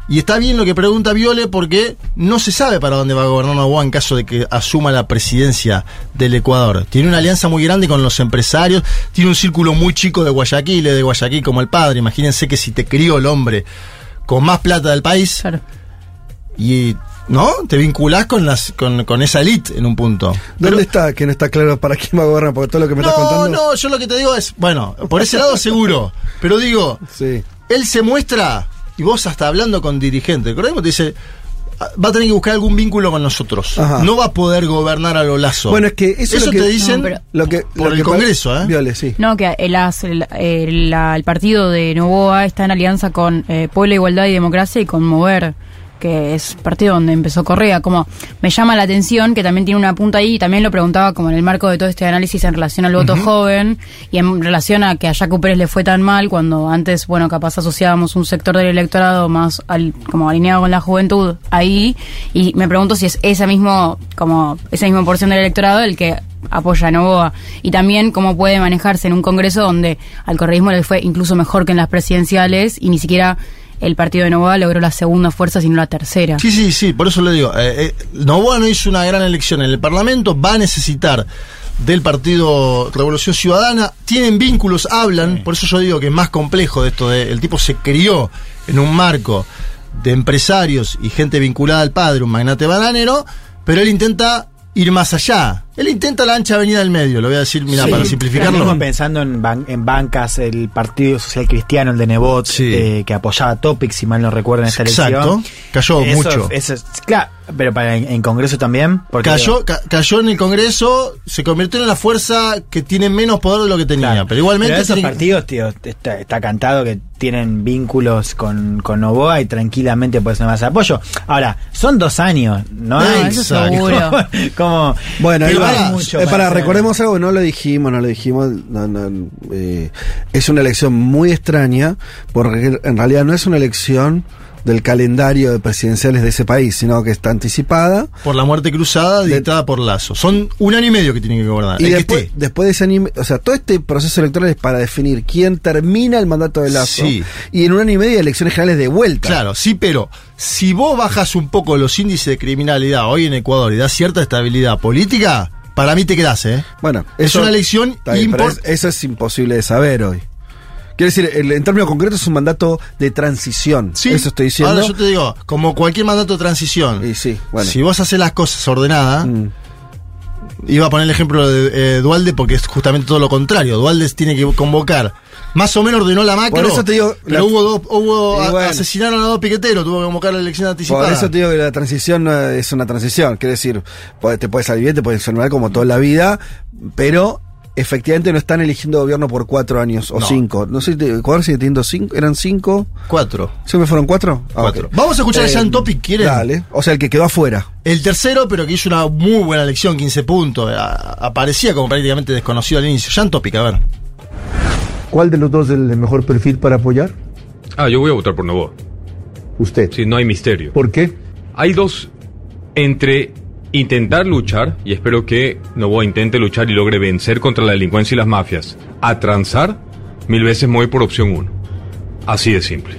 Y 0.09 0.19
está 0.21 0.39
bien 0.39 0.57
lo 0.57 0.65
que 0.65 0.75
pregunta 0.75 1.13
Viole 1.13 1.49
porque 1.49 1.97
no 2.15 2.39
se 2.39 2.53
sabe 2.53 2.79
para 2.79 2.95
dónde 2.97 3.13
va 3.15 3.23
a 3.23 3.27
gobernar 3.27 3.57
Novoa 3.57 3.83
en 3.83 3.91
caso 3.91 4.15
de 4.15 4.25
que 4.25 4.47
asuma 4.51 4.93
la 4.93 5.09
presidencia 5.09 5.85
del 6.15 6.35
Ecuador. 6.35 6.87
Tiene 6.89 7.09
una 7.09 7.19
alianza 7.19 7.49
muy 7.49 7.65
grande 7.65 7.89
con 7.89 8.03
los 8.05 8.21
empresarios, 8.21 8.85
tiene 9.13 9.31
un 9.31 9.35
círculo 9.35 9.75
muy 9.75 9.95
chico 9.95 10.23
de 10.23 10.31
Guayaquil, 10.31 10.85
de 10.85 11.03
Guayaquil 11.03 11.43
como 11.43 11.61
el 11.61 11.69
padre. 11.69 11.99
Imagínense 11.99 12.47
que 12.47 12.57
si 12.57 12.71
te 12.71 12.85
crió 12.85 13.19
el 13.19 13.27
hombre 13.27 13.65
con 14.27 14.45
más 14.45 14.61
plata 14.61 14.91
del 14.91 15.03
país 15.03 15.39
Claro. 15.41 15.61
y 16.57 16.97
¿no? 17.29 17.51
Te 17.69 17.77
vinculás 17.77 18.27
con 18.27 18.47
las 18.47 18.73
con, 18.77 19.05
con 19.05 19.21
esa 19.23 19.41
elite 19.41 19.77
en 19.77 19.87
un 19.87 19.97
punto. 19.97 20.29
¿Dónde 20.29 20.39
Pero- 20.61 20.79
está 20.79 21.13
que 21.15 21.27
no 21.27 21.33
está 21.33 21.49
claro 21.49 21.81
para 21.81 21.97
quién 21.97 22.11
va 22.21 22.23
a 22.23 22.27
gobernar? 22.27 22.55
Porque 22.55 22.71
todo 22.71 22.83
lo 22.83 22.89
que 22.89 22.95
me 22.95 23.01
estás 23.03 23.19
no, 23.19 23.25
contando. 23.29 23.49
no, 23.59 23.75
yo 23.75 23.89
lo 23.89 23.99
que 23.99 24.07
te 24.07 24.17
digo 24.17 24.37
es, 24.37 24.55
bueno, 24.57 24.95
por 25.09 25.21
ese 25.21 25.37
lado 25.37 25.57
seguro, 25.57 26.13
pero 26.41 26.59
digo, 26.59 27.01
Sí. 27.13 27.43
él 27.69 27.85
se 27.85 28.03
muestra, 28.03 28.69
y 28.97 29.03
vos 29.03 29.27
hasta 29.27 29.49
hablando 29.49 29.81
con 29.83 29.99
dirigentes, 29.99 30.55
correcto 30.55 30.81
te 30.83 30.89
dice, 30.89 31.15
"Ah, 31.81 31.89
va 32.03 32.09
a 32.09 32.13
tener 32.13 32.29
que 32.29 32.33
buscar 32.33 32.55
algún 32.55 32.75
vínculo 32.77 33.11
con 33.11 33.23
nosotros. 33.23 33.79
Ajá. 33.79 34.03
No 34.03 34.17
va 34.17 34.27
a 34.27 34.33
poder 34.33 34.67
gobernar 34.67 35.17
a 35.17 35.25
lo 35.25 35.37
lazo. 35.39 35.71
Bueno, 35.71 35.89
es 35.89 35.93
que 35.95 36.15
eso, 36.19 36.37
es 36.37 36.47
lo 36.47 36.53
que 36.53 36.61
te 36.63 36.69
dicen 36.69 36.97
No, 36.99 37.03
pero- 37.03 37.21
lo 37.33 37.47
que, 37.47 37.63
por 37.75 37.89
lo 37.89 37.93
el 37.93 37.97
que 37.99 38.03
Congreso, 38.03 38.57
¿eh? 38.63 38.67
Viole, 38.67 38.95
sí. 38.95 39.15
No, 39.19 39.37
que 39.37 39.55
el, 39.59 39.75
as- 39.77 40.05
el- 40.05 40.27
el 40.39 41.25
partido 41.25 41.71
de 41.71 41.95
Novoa 41.95 42.45
está 42.47 42.65
en 42.65 42.71
alianza 42.71 43.11
con 43.11 43.45
eh, 43.49 43.69
Puebla, 43.73 43.95
Igualdad 43.97 44.27
y 44.27 44.33
Democracia 44.33 44.81
y 44.81 44.87
con 44.87 45.03
Mover, 45.03 45.55
que 45.99 46.35
es 46.35 46.55
partido 46.63 46.95
donde 46.95 47.13
empezó 47.13 47.45
Correa. 47.45 47.81
Como 47.81 48.07
me 48.43 48.51
llama 48.51 48.77
la 48.77 48.83
atención 48.83 49.35
que 49.35 49.43
también 49.43 49.65
tiene 49.65 49.79
una 49.79 49.95
punta 49.95 50.19
ahí, 50.19 50.35
y 50.35 50.39
también 50.39 50.63
lo 50.63 50.71
preguntaba 50.71 51.13
como 51.13 51.31
en 51.31 51.37
el 51.37 51.43
marco 51.43 51.69
de 51.69 51.79
todo 51.79 51.89
este 51.89 52.07
análisis 52.07 52.45
en 52.45 52.55
relación 52.55 52.87
al 52.87 52.95
voto 52.95 53.17
joven 53.17 53.79
y 54.11 54.19
en 54.19 54.43
relación 54.43 54.83
a 54.83 54.97
que 54.97 55.09
a 55.09 55.15
Jaco 55.15 55.41
Pérez 55.41 55.59
le 55.59 55.67
fue 55.67 55.85
tan 55.85 56.03
mal 56.03 56.29
cuando 56.29 56.69
antes, 56.69 57.07
bueno, 57.07 57.29
capaz 57.29 57.59
asociábamos 57.59 58.17
un 58.17 58.25
sector 58.25 58.57
del 58.57 58.67
electorado 58.67 59.29
más 59.29 59.63
al, 59.67 59.95
como 60.11 60.29
alineado 60.29 60.63
con 60.63 60.71
la 60.71 60.81
juventud 60.81 61.37
ahí, 61.51 61.97
y 62.33 62.53
me 62.55 62.69
pregunto 62.69 62.97
si 62.97 63.07
es 63.07 63.19
esa 63.23 63.47
mismo, 63.47 63.99
como 64.17 64.59
esa 64.71 64.87
misma 64.87 65.05
porción 65.05 65.31
del 65.31 65.41
electorado 65.41 65.81
el 65.81 65.97
que 65.97 66.17
apoya 66.51 66.89
a 66.89 66.91
Novoa 66.91 67.33
y 67.63 67.71
también 67.71 68.13
cómo 68.13 68.37
puede 68.37 68.61
manejarse 68.61 69.09
en 69.09 69.15
un 69.15 69.23
congreso 69.23 69.63
donde 69.63 69.99
al 70.25 70.37
correísmo 70.37 70.71
le 70.71 70.83
fue 70.83 71.01
incluso 71.01 71.35
mejor 71.35 71.65
que 71.65 71.73
en 71.73 71.79
las 71.79 71.89
presidenciales 71.89 72.77
y 72.81 72.91
ni 72.91 72.99
siquiera 72.99 73.37
el 73.81 73.97
partido 73.97 74.25
de 74.25 74.31
Novoa 74.31 74.59
logró 74.59 74.81
la 74.81 74.91
segunda 74.91 75.31
fuerza 75.31 75.61
sino 75.61 75.77
la 75.77 75.87
tercera. 75.87 76.39
Sí, 76.39 76.51
sí, 76.51 76.73
sí, 76.73 76.93
por 76.93 77.09
eso 77.09 77.23
le 77.23 77.33
digo. 77.33 77.53
eh, 77.57 77.87
eh, 77.87 77.95
Novoa 78.13 78.59
no 78.59 78.67
hizo 78.67 78.89
una 78.91 79.05
gran 79.05 79.23
elección 79.23 79.63
en 79.63 79.71
el 79.71 79.79
Parlamento, 79.79 80.39
va 80.39 80.55
a 80.55 80.59
necesitar 80.59 81.27
del 81.79 82.01
Partido 82.01 82.91
Revolución 82.95 83.35
Ciudadana, 83.35 83.93
tienen 84.07 84.39
vínculos, 84.39 84.89
hablan, 84.91 85.43
por 85.45 85.55
eso 85.55 85.67
yo 85.67 85.79
digo 85.79 86.01
que 86.01 86.07
es 86.07 86.13
más 86.13 86.31
complejo 86.31 86.83
de 86.83 86.89
esto, 86.89 87.11
de, 87.11 87.31
el 87.31 87.41
tipo 87.41 87.59
se 87.59 87.75
crió 87.75 88.31
en 88.67 88.79
un 88.79 88.95
marco 88.95 89.45
de 90.03 90.13
empresarios 90.13 90.99
y 91.03 91.11
gente 91.11 91.39
vinculada 91.39 91.83
al 91.83 91.91
padre, 91.91 92.23
un 92.25 92.31
magnate 92.31 92.67
bananero, 92.67 93.27
pero 93.65 93.83
él 93.83 93.89
intenta 93.89 94.49
ir 94.75 94.91
más 94.91 95.13
allá. 95.13 95.65
Él 95.77 95.89
intenta 95.89 96.25
la 96.25 96.35
ancha 96.35 96.55
avenida 96.55 96.79
del 96.79 96.91
medio, 96.91 97.21
lo 97.21 97.29
voy 97.29 97.37
a 97.37 97.41
decir, 97.41 97.65
mira, 97.65 97.85
Sí, 97.85 97.91
para 97.91 98.03
Estamos 98.03 98.09
simplificarlo. 98.09 98.79
pensando 98.79 99.21
en, 99.23 99.43
ban- 99.43 99.65
en 99.69 99.85
bancas, 99.85 100.39
el 100.39 100.69
Partido 100.71 101.19
Social 101.19 101.47
Cristiano, 101.47 101.91
el 101.91 101.99
de 101.99 102.07
Nebot, 102.07 102.47
Sí. 102.47 102.71
eh, 102.75 103.05
que 103.07 103.13
apoyaba 103.15 103.51
a 103.53 103.57
Topic, 103.61 103.91
si 103.93 104.07
mal 104.07 104.23
no 104.23 104.31
recuerdo, 104.31 104.63
en 104.65 104.69
esta 104.69 104.83
Exacto. 104.85 105.17
elección. 105.35 105.45
Cayó 105.73 106.01
Eso- 106.01 106.17
mucho. 106.17 106.49
eso 106.51 106.75
claro, 107.05 107.31
pero 107.57 107.73
para 107.75 107.95
en, 107.97 108.11
en 108.11 108.23
Congreso 108.23 108.57
también. 108.59 109.03
Porque, 109.11 109.29
Cayó, 109.31 109.65
ca- 109.65 109.81
cayó 109.89 110.21
en 110.21 110.31
el 110.31 110.37
Congreso, 110.39 111.17
se 111.27 111.45
convirtió 111.45 111.81
en 111.81 111.87
la 111.87 111.97
fuerza 111.97 112.57
que 112.71 112.83
tiene 112.83 113.11
menos 113.11 113.39
poder 113.41 113.63
de 113.65 113.69
lo 113.69 113.77
que 113.77 113.85
tenía. 113.87 114.13
Claro. 114.13 114.27
Pero 114.29 114.41
igualmente. 114.41 114.73
Pero 114.73 114.83
esos 114.83 115.01
partidos, 115.01 115.47
tío, 115.47 115.69
está, 115.83 116.19
está 116.19 116.41
cantado 116.41 116.85
que 116.85 116.99
tienen 117.19 117.65
vínculos 117.65 118.35
con, 118.35 118.81
con 118.83 119.01
Novoa 119.01 119.41
y 119.41 119.47
tranquilamente 119.47 120.21
pueden 120.21 120.37
ser 120.37 120.47
más 120.47 120.63
apoyo. 120.63 121.01
Ahora, 121.27 121.57
son 121.73 121.99
dos 121.99 122.19
años, 122.21 122.63
¿no? 122.73 122.99
Hay- 122.99 123.29
eso 123.29 123.41
Exacto. 123.43 123.69
seguro. 123.73 124.11
como 124.57 124.95
Bueno, 125.21 125.47
hay 125.69 125.93
mucho 125.93 126.19
para, 126.25 126.47
hacer. 126.47 126.59
recordemos 126.59 127.01
algo, 127.01 127.19
no 127.19 127.33
lo 127.33 127.41
dijimos, 127.41 127.93
no 127.93 128.01
lo 128.01 128.07
dijimos. 128.07 128.49
no, 128.69 128.87
no, 128.87 129.29
eh, 129.53 129.91
es 130.33 130.49
una 130.49 130.61
elección 130.61 130.93
muy 130.93 131.33
extraña, 131.33 131.97
porque 132.33 132.81
en 132.83 132.97
realidad 132.97 133.25
no 133.25 133.35
es 133.35 133.47
una 133.47 133.57
elección 133.57 134.25
del 134.67 134.83
calendario 134.83 135.53
de 135.53 135.61
presidenciales 135.61 136.23
de 136.23 136.29
ese 136.29 136.45
país, 136.45 136.75
sino 136.75 137.03
que 137.05 137.13
está 137.13 137.31
anticipada. 137.31 138.09
por 138.25 138.35
la 138.35 138.45
muerte 138.45 138.73
cruzada 138.73 139.23
dictada 139.23 139.65
por 139.65 139.79
Lazo. 139.79 140.17
Son 140.17 140.49
un 140.59 140.75
año 140.75 140.89
y 140.89 140.91
medio 140.91 141.15
que 141.15 141.21
tienen 141.21 141.39
que 141.39 141.47
gobernar. 141.47 141.81
Y 141.81 141.85
que 141.85 141.95
después, 141.95 142.31
después 142.35 142.67
de 142.67 142.71
ese 142.73 142.85
año, 142.85 143.05
o 143.17 143.25
sea, 143.25 143.39
todo 143.39 143.55
este 143.55 143.79
proceso 143.79 144.21
electoral 144.21 144.51
es 144.51 144.57
para 144.57 144.79
definir 144.79 145.23
quién 145.23 145.59
termina 145.59 146.19
el 146.19 146.27
mandato 146.27 146.63
de 146.63 146.71
Lazo. 146.71 147.07
Sí. 147.07 147.23
Y 147.53 147.65
en 147.65 147.73
un 147.73 147.81
año 147.81 147.93
y 147.93 147.99
medio 147.99 148.19
elecciones 148.19 148.55
generales 148.55 148.79
de 148.79 148.89
vuelta. 148.89 149.29
Claro, 149.29 149.55
sí, 149.55 149.75
pero 149.75 150.11
si 150.37 150.73
vos 150.73 150.99
bajas 150.99 151.37
un 151.37 151.49
poco 151.49 151.77
los 151.77 151.97
índices 152.01 152.27
de 152.27 152.39
criminalidad 152.39 153.09
hoy 153.09 153.27
en 153.27 153.35
Ecuador 153.35 153.73
y 153.73 153.77
das 153.77 153.93
cierta 153.93 154.21
estabilidad 154.21 154.81
política, 154.81 155.53
para 155.77 155.95
mí 155.95 156.05
te 156.05 156.17
quedás, 156.17 156.45
¿eh? 156.47 156.65
Bueno, 156.83 157.05
Es 157.19 157.37
una 157.37 157.51
elección 157.51 157.91
está 157.91 158.15
bien, 158.15 158.33
pero 158.33 158.47
import- 158.47 158.59
es- 158.65 158.71
eso 158.71 158.89
es 158.89 159.05
imposible 159.05 159.55
de 159.55 159.63
saber 159.63 160.03
hoy. 160.03 160.21
Quiero 160.97 161.09
decir, 161.13 161.31
en 161.53 161.63
términos 161.63 161.87
concretos 161.89 162.23
es 162.23 162.27
un 162.27 162.33
mandato 162.33 162.81
de 162.99 163.11
transición. 163.11 163.93
Sí, 163.95 164.09
Eso 164.11 164.29
estoy 164.29 164.47
diciendo. 164.47 164.73
Ahora 164.73 164.87
yo 164.87 164.95
te 164.95 165.05
digo, 165.05 165.37
como 165.45 165.75
cualquier 165.75 166.07
mandato 166.07 166.33
de 166.33 166.39
transición, 166.39 167.07
Y 167.07 167.15
sí, 167.15 167.39
bueno. 167.53 167.71
si 167.71 167.83
vos 167.83 168.01
haces 168.01 168.19
las 168.19 168.33
cosas 168.33 168.67
ordenadas, 168.67 169.27
Mm. 169.27 169.49
iba 170.69 170.87
a 170.87 170.91
poner 170.91 171.05
el 171.05 171.11
ejemplo 171.11 171.47
de 171.49 171.99
eh, 171.99 172.01
Dualde 172.01 172.33
porque 172.33 172.55
es 172.55 172.67
justamente 172.67 173.07
todo 173.07 173.19
lo 173.19 173.29
contrario. 173.29 173.77
Dualde 173.77 174.09
tiene 174.11 174.35
que 174.35 174.45
convocar. 174.55 175.13
Más 175.57 175.77
o 175.77 175.83
menos 175.83 176.03
ordenó 176.03 176.23
la 176.23 176.37
macro. 176.37 176.63
Por 176.63 176.71
eso 176.71 176.85
te 176.85 176.93
digo, 176.93 177.17
pero 177.25 177.39
la- 177.39 177.45
hubo 177.45 177.63
dos, 177.63 177.81
hubo 177.89 178.43
Y 178.43 178.47
a- 178.47 178.51
bueno. 178.51 178.69
asesinaron 178.69 179.21
a 179.23 179.27
dos 179.27 179.39
piqueteros, 179.39 179.85
tuvo 179.85 180.01
que 180.01 180.05
convocar 180.05 180.33
la 180.35 180.41
elección 180.41 180.69
anticipada. 180.69 181.05
Por 181.05 181.13
eso 181.15 181.31
te 181.31 181.39
digo 181.39 181.51
que 181.51 181.57
la 181.57 181.73
transición 181.73 182.29
es 182.29 182.73
una 182.73 182.85
transición. 182.87 183.37
Quiere 183.39 183.53
decir, 183.53 183.83
te 184.39 184.49
puede 184.49 184.65
salir 184.65 184.85
bien, 184.85 184.95
te 184.95 185.03
puede 185.03 185.19
salir 185.19 185.41
mal 185.41 185.49
como 185.51 185.71
toda 185.71 185.87
la 185.87 185.97
vida, 185.97 186.39
pero 186.95 187.41
efectivamente 187.75 188.33
no 188.33 188.39
están 188.39 188.61
eligiendo 188.63 189.01
gobierno 189.01 189.29
por 189.29 189.47
cuatro 189.47 189.81
años 189.81 190.11
o 190.11 190.19
No. 190.21 190.27
cinco. 190.27 190.67
No 190.67 190.81
sé, 190.81 190.97
te- 190.97 191.15
Ecuador 191.15 191.45
sigue 191.45 191.59
teniendo 191.59 191.85
cinco, 191.85 192.15
eran 192.17 192.35
cinco. 192.35 192.87
Cuatro. 193.09 193.51
¿Siempre 193.67 193.87
fueron 193.87 194.07
cuatro? 194.07 194.43
Ah, 194.51 194.63
Cuatro. 194.63 194.89
Vamos 194.93 195.19
a 195.19 195.23
escuchar 195.23 195.45
a 195.45 195.49
Eh, 195.49 195.53
Jan 195.53 195.71
Topic, 195.71 196.01
¿quieren? 196.03 196.27
Dale. 196.27 196.65
O 196.71 196.83
sea, 196.83 196.95
el 196.95 196.99
que 196.99 197.11
quedó 197.11 197.25
afuera. 197.25 197.67
El 197.85 198.03
tercero, 198.03 198.49
pero 198.49 198.67
que 198.67 198.73
hizo 198.75 198.89
una 198.89 199.07
muy 199.09 199.43
buena 199.45 199.63
elección, 199.63 199.97
15 199.97 200.23
puntos. 200.23 200.71
A- 200.71 201.17
aparecía 201.27 201.75
como 201.75 201.89
prácticamente 201.89 202.33
desconocido 202.33 202.79
al 202.79 202.87
inicio. 202.87 203.11
Jan 203.15 203.31
Topic, 203.31 203.55
a 203.57 203.63
ver. 203.63 203.79
¿Cuál 205.11 205.31
de 205.31 205.39
los 205.39 205.51
dos 205.51 205.71
es 205.71 205.75
el 205.77 205.97
mejor 205.97 206.25
perfil 206.25 206.59
para 206.59 206.77
apoyar? 206.77 207.11
Ah, 207.77 207.89
yo 207.89 208.01
voy 208.01 208.11
a 208.11 208.15
votar 208.15 208.35
por 208.35 208.45
Novoa. 208.45 208.73
Usted. 209.59 209.91
Sí, 209.93 210.07
no 210.07 210.17
hay 210.17 210.25
misterio. 210.25 210.73
¿Por 210.73 210.91
qué? 210.91 211.13
Hay 211.55 211.73
dos 211.73 212.11
entre 212.75 213.33
intentar 213.73 214.27
luchar, 214.27 214.77
y 214.85 214.93
espero 214.93 215.27
que 215.27 215.59
Novoa 215.75 216.05
intente 216.05 216.39
luchar 216.39 216.71
y 216.71 216.75
logre 216.75 216.99
vencer 216.99 217.41
contra 217.41 217.65
la 217.65 217.73
delincuencia 217.73 218.15
y 218.15 218.19
las 218.19 218.27
mafias, 218.27 218.79
a 219.01 219.21
transar, 219.21 219.79
mil 220.29 220.43
veces 220.43 220.69
me 220.69 220.77
voy 220.77 220.87
por 220.87 221.03
opción 221.03 221.33
uno. 221.33 221.51
Así 222.27 222.53
de 222.53 222.63
simple. 222.63 222.97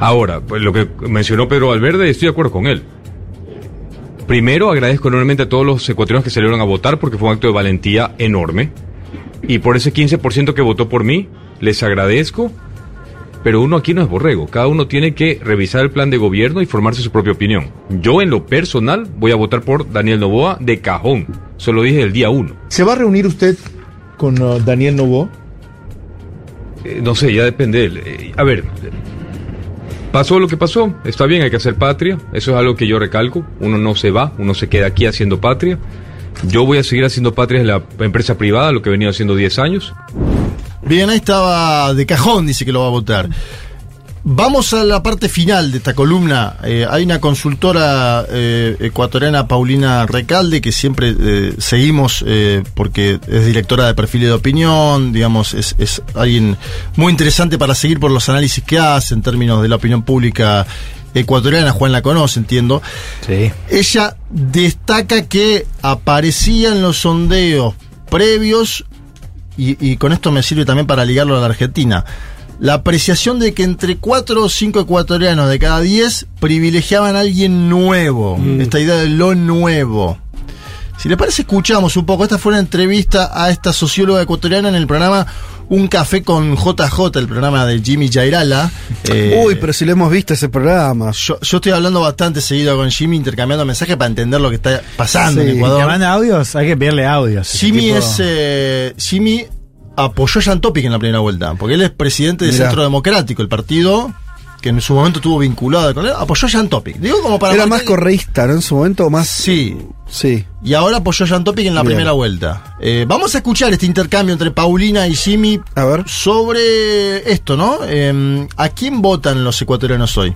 Ahora, 0.00 0.40
pues 0.40 0.62
lo 0.62 0.72
que 0.72 0.88
mencionó 1.08 1.48
Pedro 1.48 1.68
Valverde, 1.68 2.10
estoy 2.10 2.26
de 2.26 2.32
acuerdo 2.32 2.52
con 2.52 2.66
él. 2.66 2.82
Primero, 4.26 4.70
agradezco 4.70 5.08
enormemente 5.08 5.44
a 5.44 5.48
todos 5.48 5.66
los 5.66 5.88
ecuatorianos 5.88 6.24
que 6.24 6.30
salieron 6.30 6.60
a 6.60 6.64
votar 6.64 6.98
porque 6.98 7.18
fue 7.18 7.28
un 7.28 7.34
acto 7.34 7.46
de 7.46 7.52
valentía 7.52 8.14
enorme. 8.18 8.70
Y 9.48 9.58
por 9.58 9.76
ese 9.76 9.92
15% 9.92 10.54
que 10.54 10.62
votó 10.62 10.88
por 10.88 11.04
mí, 11.04 11.28
les 11.60 11.82
agradezco. 11.82 12.50
Pero 13.42 13.60
uno 13.60 13.76
aquí 13.76 13.92
no 13.92 14.00
es 14.00 14.08
borrego. 14.08 14.46
Cada 14.46 14.68
uno 14.68 14.88
tiene 14.88 15.14
que 15.14 15.38
revisar 15.44 15.82
el 15.82 15.90
plan 15.90 16.08
de 16.08 16.16
gobierno 16.16 16.62
y 16.62 16.66
formarse 16.66 17.02
su 17.02 17.10
propia 17.10 17.32
opinión. 17.32 17.70
Yo, 17.90 18.22
en 18.22 18.30
lo 18.30 18.46
personal, 18.46 19.06
voy 19.18 19.32
a 19.32 19.36
votar 19.36 19.60
por 19.60 19.92
Daniel 19.92 20.20
Novoa 20.20 20.56
de 20.60 20.80
cajón. 20.80 21.26
Se 21.58 21.70
lo 21.70 21.82
dije 21.82 22.00
el 22.00 22.12
día 22.12 22.30
uno. 22.30 22.56
¿Se 22.68 22.84
va 22.84 22.94
a 22.94 22.96
reunir 22.96 23.26
usted 23.26 23.56
con 24.16 24.40
uh, 24.40 24.60
Daniel 24.60 24.96
Novoa? 24.96 25.28
Eh, 26.84 27.00
no 27.02 27.14
sé, 27.14 27.34
ya 27.34 27.44
depende 27.44 27.80
de 27.80 27.84
él. 27.84 28.02
Eh, 28.04 28.32
a 28.34 28.44
ver, 28.44 28.64
pasó 30.10 30.40
lo 30.40 30.48
que 30.48 30.56
pasó. 30.56 30.94
Está 31.04 31.26
bien, 31.26 31.42
hay 31.42 31.50
que 31.50 31.56
hacer 31.56 31.74
patria. 31.74 32.18
Eso 32.32 32.52
es 32.52 32.56
algo 32.56 32.76
que 32.76 32.86
yo 32.86 32.98
recalco. 32.98 33.44
Uno 33.60 33.76
no 33.76 33.94
se 33.94 34.10
va, 34.10 34.32
uno 34.38 34.54
se 34.54 34.70
queda 34.70 34.86
aquí 34.86 35.04
haciendo 35.04 35.38
patria. 35.38 35.78
Yo 36.42 36.66
voy 36.66 36.78
a 36.78 36.84
seguir 36.84 37.04
haciendo 37.04 37.34
patria 37.34 37.60
en 37.60 37.66
la 37.66 37.82
empresa 38.00 38.36
privada, 38.36 38.72
lo 38.72 38.82
que 38.82 38.90
he 38.90 38.92
venido 38.92 39.10
haciendo 39.10 39.34
10 39.34 39.58
años. 39.58 39.92
Bien, 40.82 41.08
ahí 41.08 41.16
estaba 41.16 41.94
de 41.94 42.04
cajón, 42.04 42.46
dice 42.46 42.64
que 42.64 42.72
lo 42.72 42.80
va 42.80 42.86
a 42.86 42.90
votar. 42.90 43.28
Vamos 44.26 44.72
a 44.72 44.84
la 44.84 45.02
parte 45.02 45.28
final 45.28 45.70
de 45.70 45.78
esta 45.78 45.92
columna. 45.92 46.56
Eh, 46.64 46.86
hay 46.88 47.04
una 47.04 47.20
consultora 47.20 48.24
eh, 48.30 48.74
ecuatoriana, 48.80 49.46
Paulina 49.46 50.06
Recalde, 50.06 50.62
que 50.62 50.72
siempre 50.72 51.14
eh, 51.18 51.54
seguimos 51.58 52.24
porque 52.72 53.20
es 53.28 53.46
directora 53.46 53.86
de 53.86 53.94
perfiles 53.94 54.28
de 54.28 54.34
opinión, 54.34 55.12
digamos, 55.12 55.52
es 55.52 56.02
alguien 56.14 56.56
muy 56.96 57.10
interesante 57.10 57.58
para 57.58 57.74
seguir 57.74 58.00
por 58.00 58.10
los 58.10 58.26
análisis 58.30 58.64
que 58.64 58.78
hace 58.78 59.12
en 59.12 59.20
términos 59.20 59.60
de 59.60 59.68
la 59.68 59.76
opinión 59.76 60.02
pública 60.02 60.66
ecuatoriana. 61.14 61.72
Juan 61.72 61.92
la 61.92 62.02
conoce, 62.02 62.40
entiendo. 62.40 62.82
Sí. 63.26 63.50
y, 69.56 69.76
y 69.84 69.96
con 69.96 70.12
esto 70.12 70.32
me 70.32 70.42
sirve 70.42 70.64
también 70.64 70.86
para 70.86 71.04
ligarlo 71.04 71.36
a 71.36 71.40
la 71.40 71.46
Argentina. 71.46 72.04
La 72.60 72.74
apreciación 72.74 73.38
de 73.40 73.52
que 73.52 73.64
entre 73.64 73.96
4 73.96 74.42
o 74.42 74.48
5 74.48 74.80
ecuatorianos 74.80 75.48
de 75.48 75.58
cada 75.58 75.80
10 75.80 76.26
privilegiaban 76.40 77.16
a 77.16 77.20
alguien 77.20 77.68
nuevo. 77.68 78.38
Esta 78.60 78.78
idea 78.78 78.94
de 78.94 79.08
lo 79.08 79.34
nuevo. 79.34 80.18
Si 80.98 81.08
le 81.08 81.16
parece, 81.16 81.42
escuchamos 81.42 81.96
un 81.96 82.06
poco. 82.06 82.22
Esta 82.22 82.38
fue 82.38 82.52
una 82.52 82.60
entrevista 82.60 83.30
a 83.34 83.50
esta 83.50 83.72
socióloga 83.72 84.22
ecuatoriana 84.22 84.68
en 84.68 84.76
el 84.76 84.86
programa 84.86 85.26
Un 85.70 85.88
Café 85.88 86.22
con 86.22 86.56
JJ, 86.56 87.16
el 87.18 87.26
programa 87.26 87.64
de 87.66 87.80
Jimmy 87.80 88.10
Jairala. 88.12 88.70
Eh, 89.04 89.42
Uy, 89.44 89.56
pero 89.56 89.72
si 89.72 89.84
lo 89.84 89.92
hemos 89.92 90.10
visto 90.10 90.34
ese 90.34 90.48
programa. 90.48 91.10
yo, 91.12 91.38
yo 91.40 91.56
estoy 91.58 91.72
hablando 91.72 92.00
bastante 92.00 92.40
seguido 92.40 92.76
con 92.76 92.90
Jimmy, 92.90 93.16
intercambiando 93.16 93.64
mensajes 93.64 93.96
para 93.96 94.08
entender 94.08 94.40
lo 94.40 94.50
que 94.50 94.56
está 94.56 94.82
pasando 94.96 95.40
Sí, 95.42 95.48
en 95.48 95.52
¿Te 95.54 95.58
Ecuador. 95.58 95.86
manda 95.86 96.12
audios? 96.12 96.54
Hay 96.54 96.66
que 96.68 96.76
pedirle 96.76 97.06
audios. 97.06 97.48
Jimmy 97.50 97.80
tipo- 97.86 97.96
es. 97.98 98.16
eh, 98.20 98.94
Jimmy 98.98 99.46
apoyó 99.96 100.40
a 100.40 100.42
Jan 100.44 100.60
Topic 100.60 100.84
en 100.84 100.92
la 100.92 100.98
primera 100.98 101.20
vuelta, 101.20 101.54
porque 101.54 101.74
él 101.74 101.82
es 101.82 101.90
presidente 101.90 102.44
del. 102.44 102.54
Centro 102.54 102.82
Democrático, 102.82 103.40
el 103.42 103.48
partido 103.48 104.12
que 104.64 104.70
en 104.70 104.80
su 104.80 104.94
momento 104.94 105.18
estuvo 105.18 105.38
vinculado 105.40 105.92
con 105.94 106.06
él, 106.06 106.12
apoyó 106.16 106.46
a 106.46 106.50
Jan 106.50 106.70
Topic. 106.70 106.96
Digo 106.96 107.20
como 107.20 107.38
para 107.38 107.52
Era 107.52 107.66
marcar- 107.66 107.86
más 107.86 107.86
correísta, 107.86 108.46
¿no? 108.46 108.54
En 108.54 108.62
su 108.62 108.74
momento, 108.76 109.10
más. 109.10 109.28
Sí. 109.28 109.76
Sí. 110.08 110.42
Y 110.64 110.72
ahora 110.72 110.96
apoyó 110.96 111.26
a 111.26 111.28
Jan 111.28 111.44
Topic 111.44 111.66
en 111.66 111.74
la 111.74 111.82
Bien. 111.82 111.90
primera 111.92 112.12
vuelta. 112.12 112.76
Eh, 112.80 113.04
vamos 113.06 113.34
a 113.34 113.38
escuchar 113.38 113.74
este 113.74 113.84
intercambio 113.84 114.32
entre 114.32 114.50
Paulina 114.52 115.06
y 115.06 115.14
Jimmy 115.14 115.60
A 115.74 115.84
ver. 115.84 116.08
sobre 116.08 117.30
esto, 117.30 117.58
¿no? 117.58 117.76
Eh, 117.86 118.46
¿A 118.56 118.70
quién 118.70 119.02
votan 119.02 119.44
los 119.44 119.60
ecuatorianos 119.60 120.16
hoy? 120.16 120.34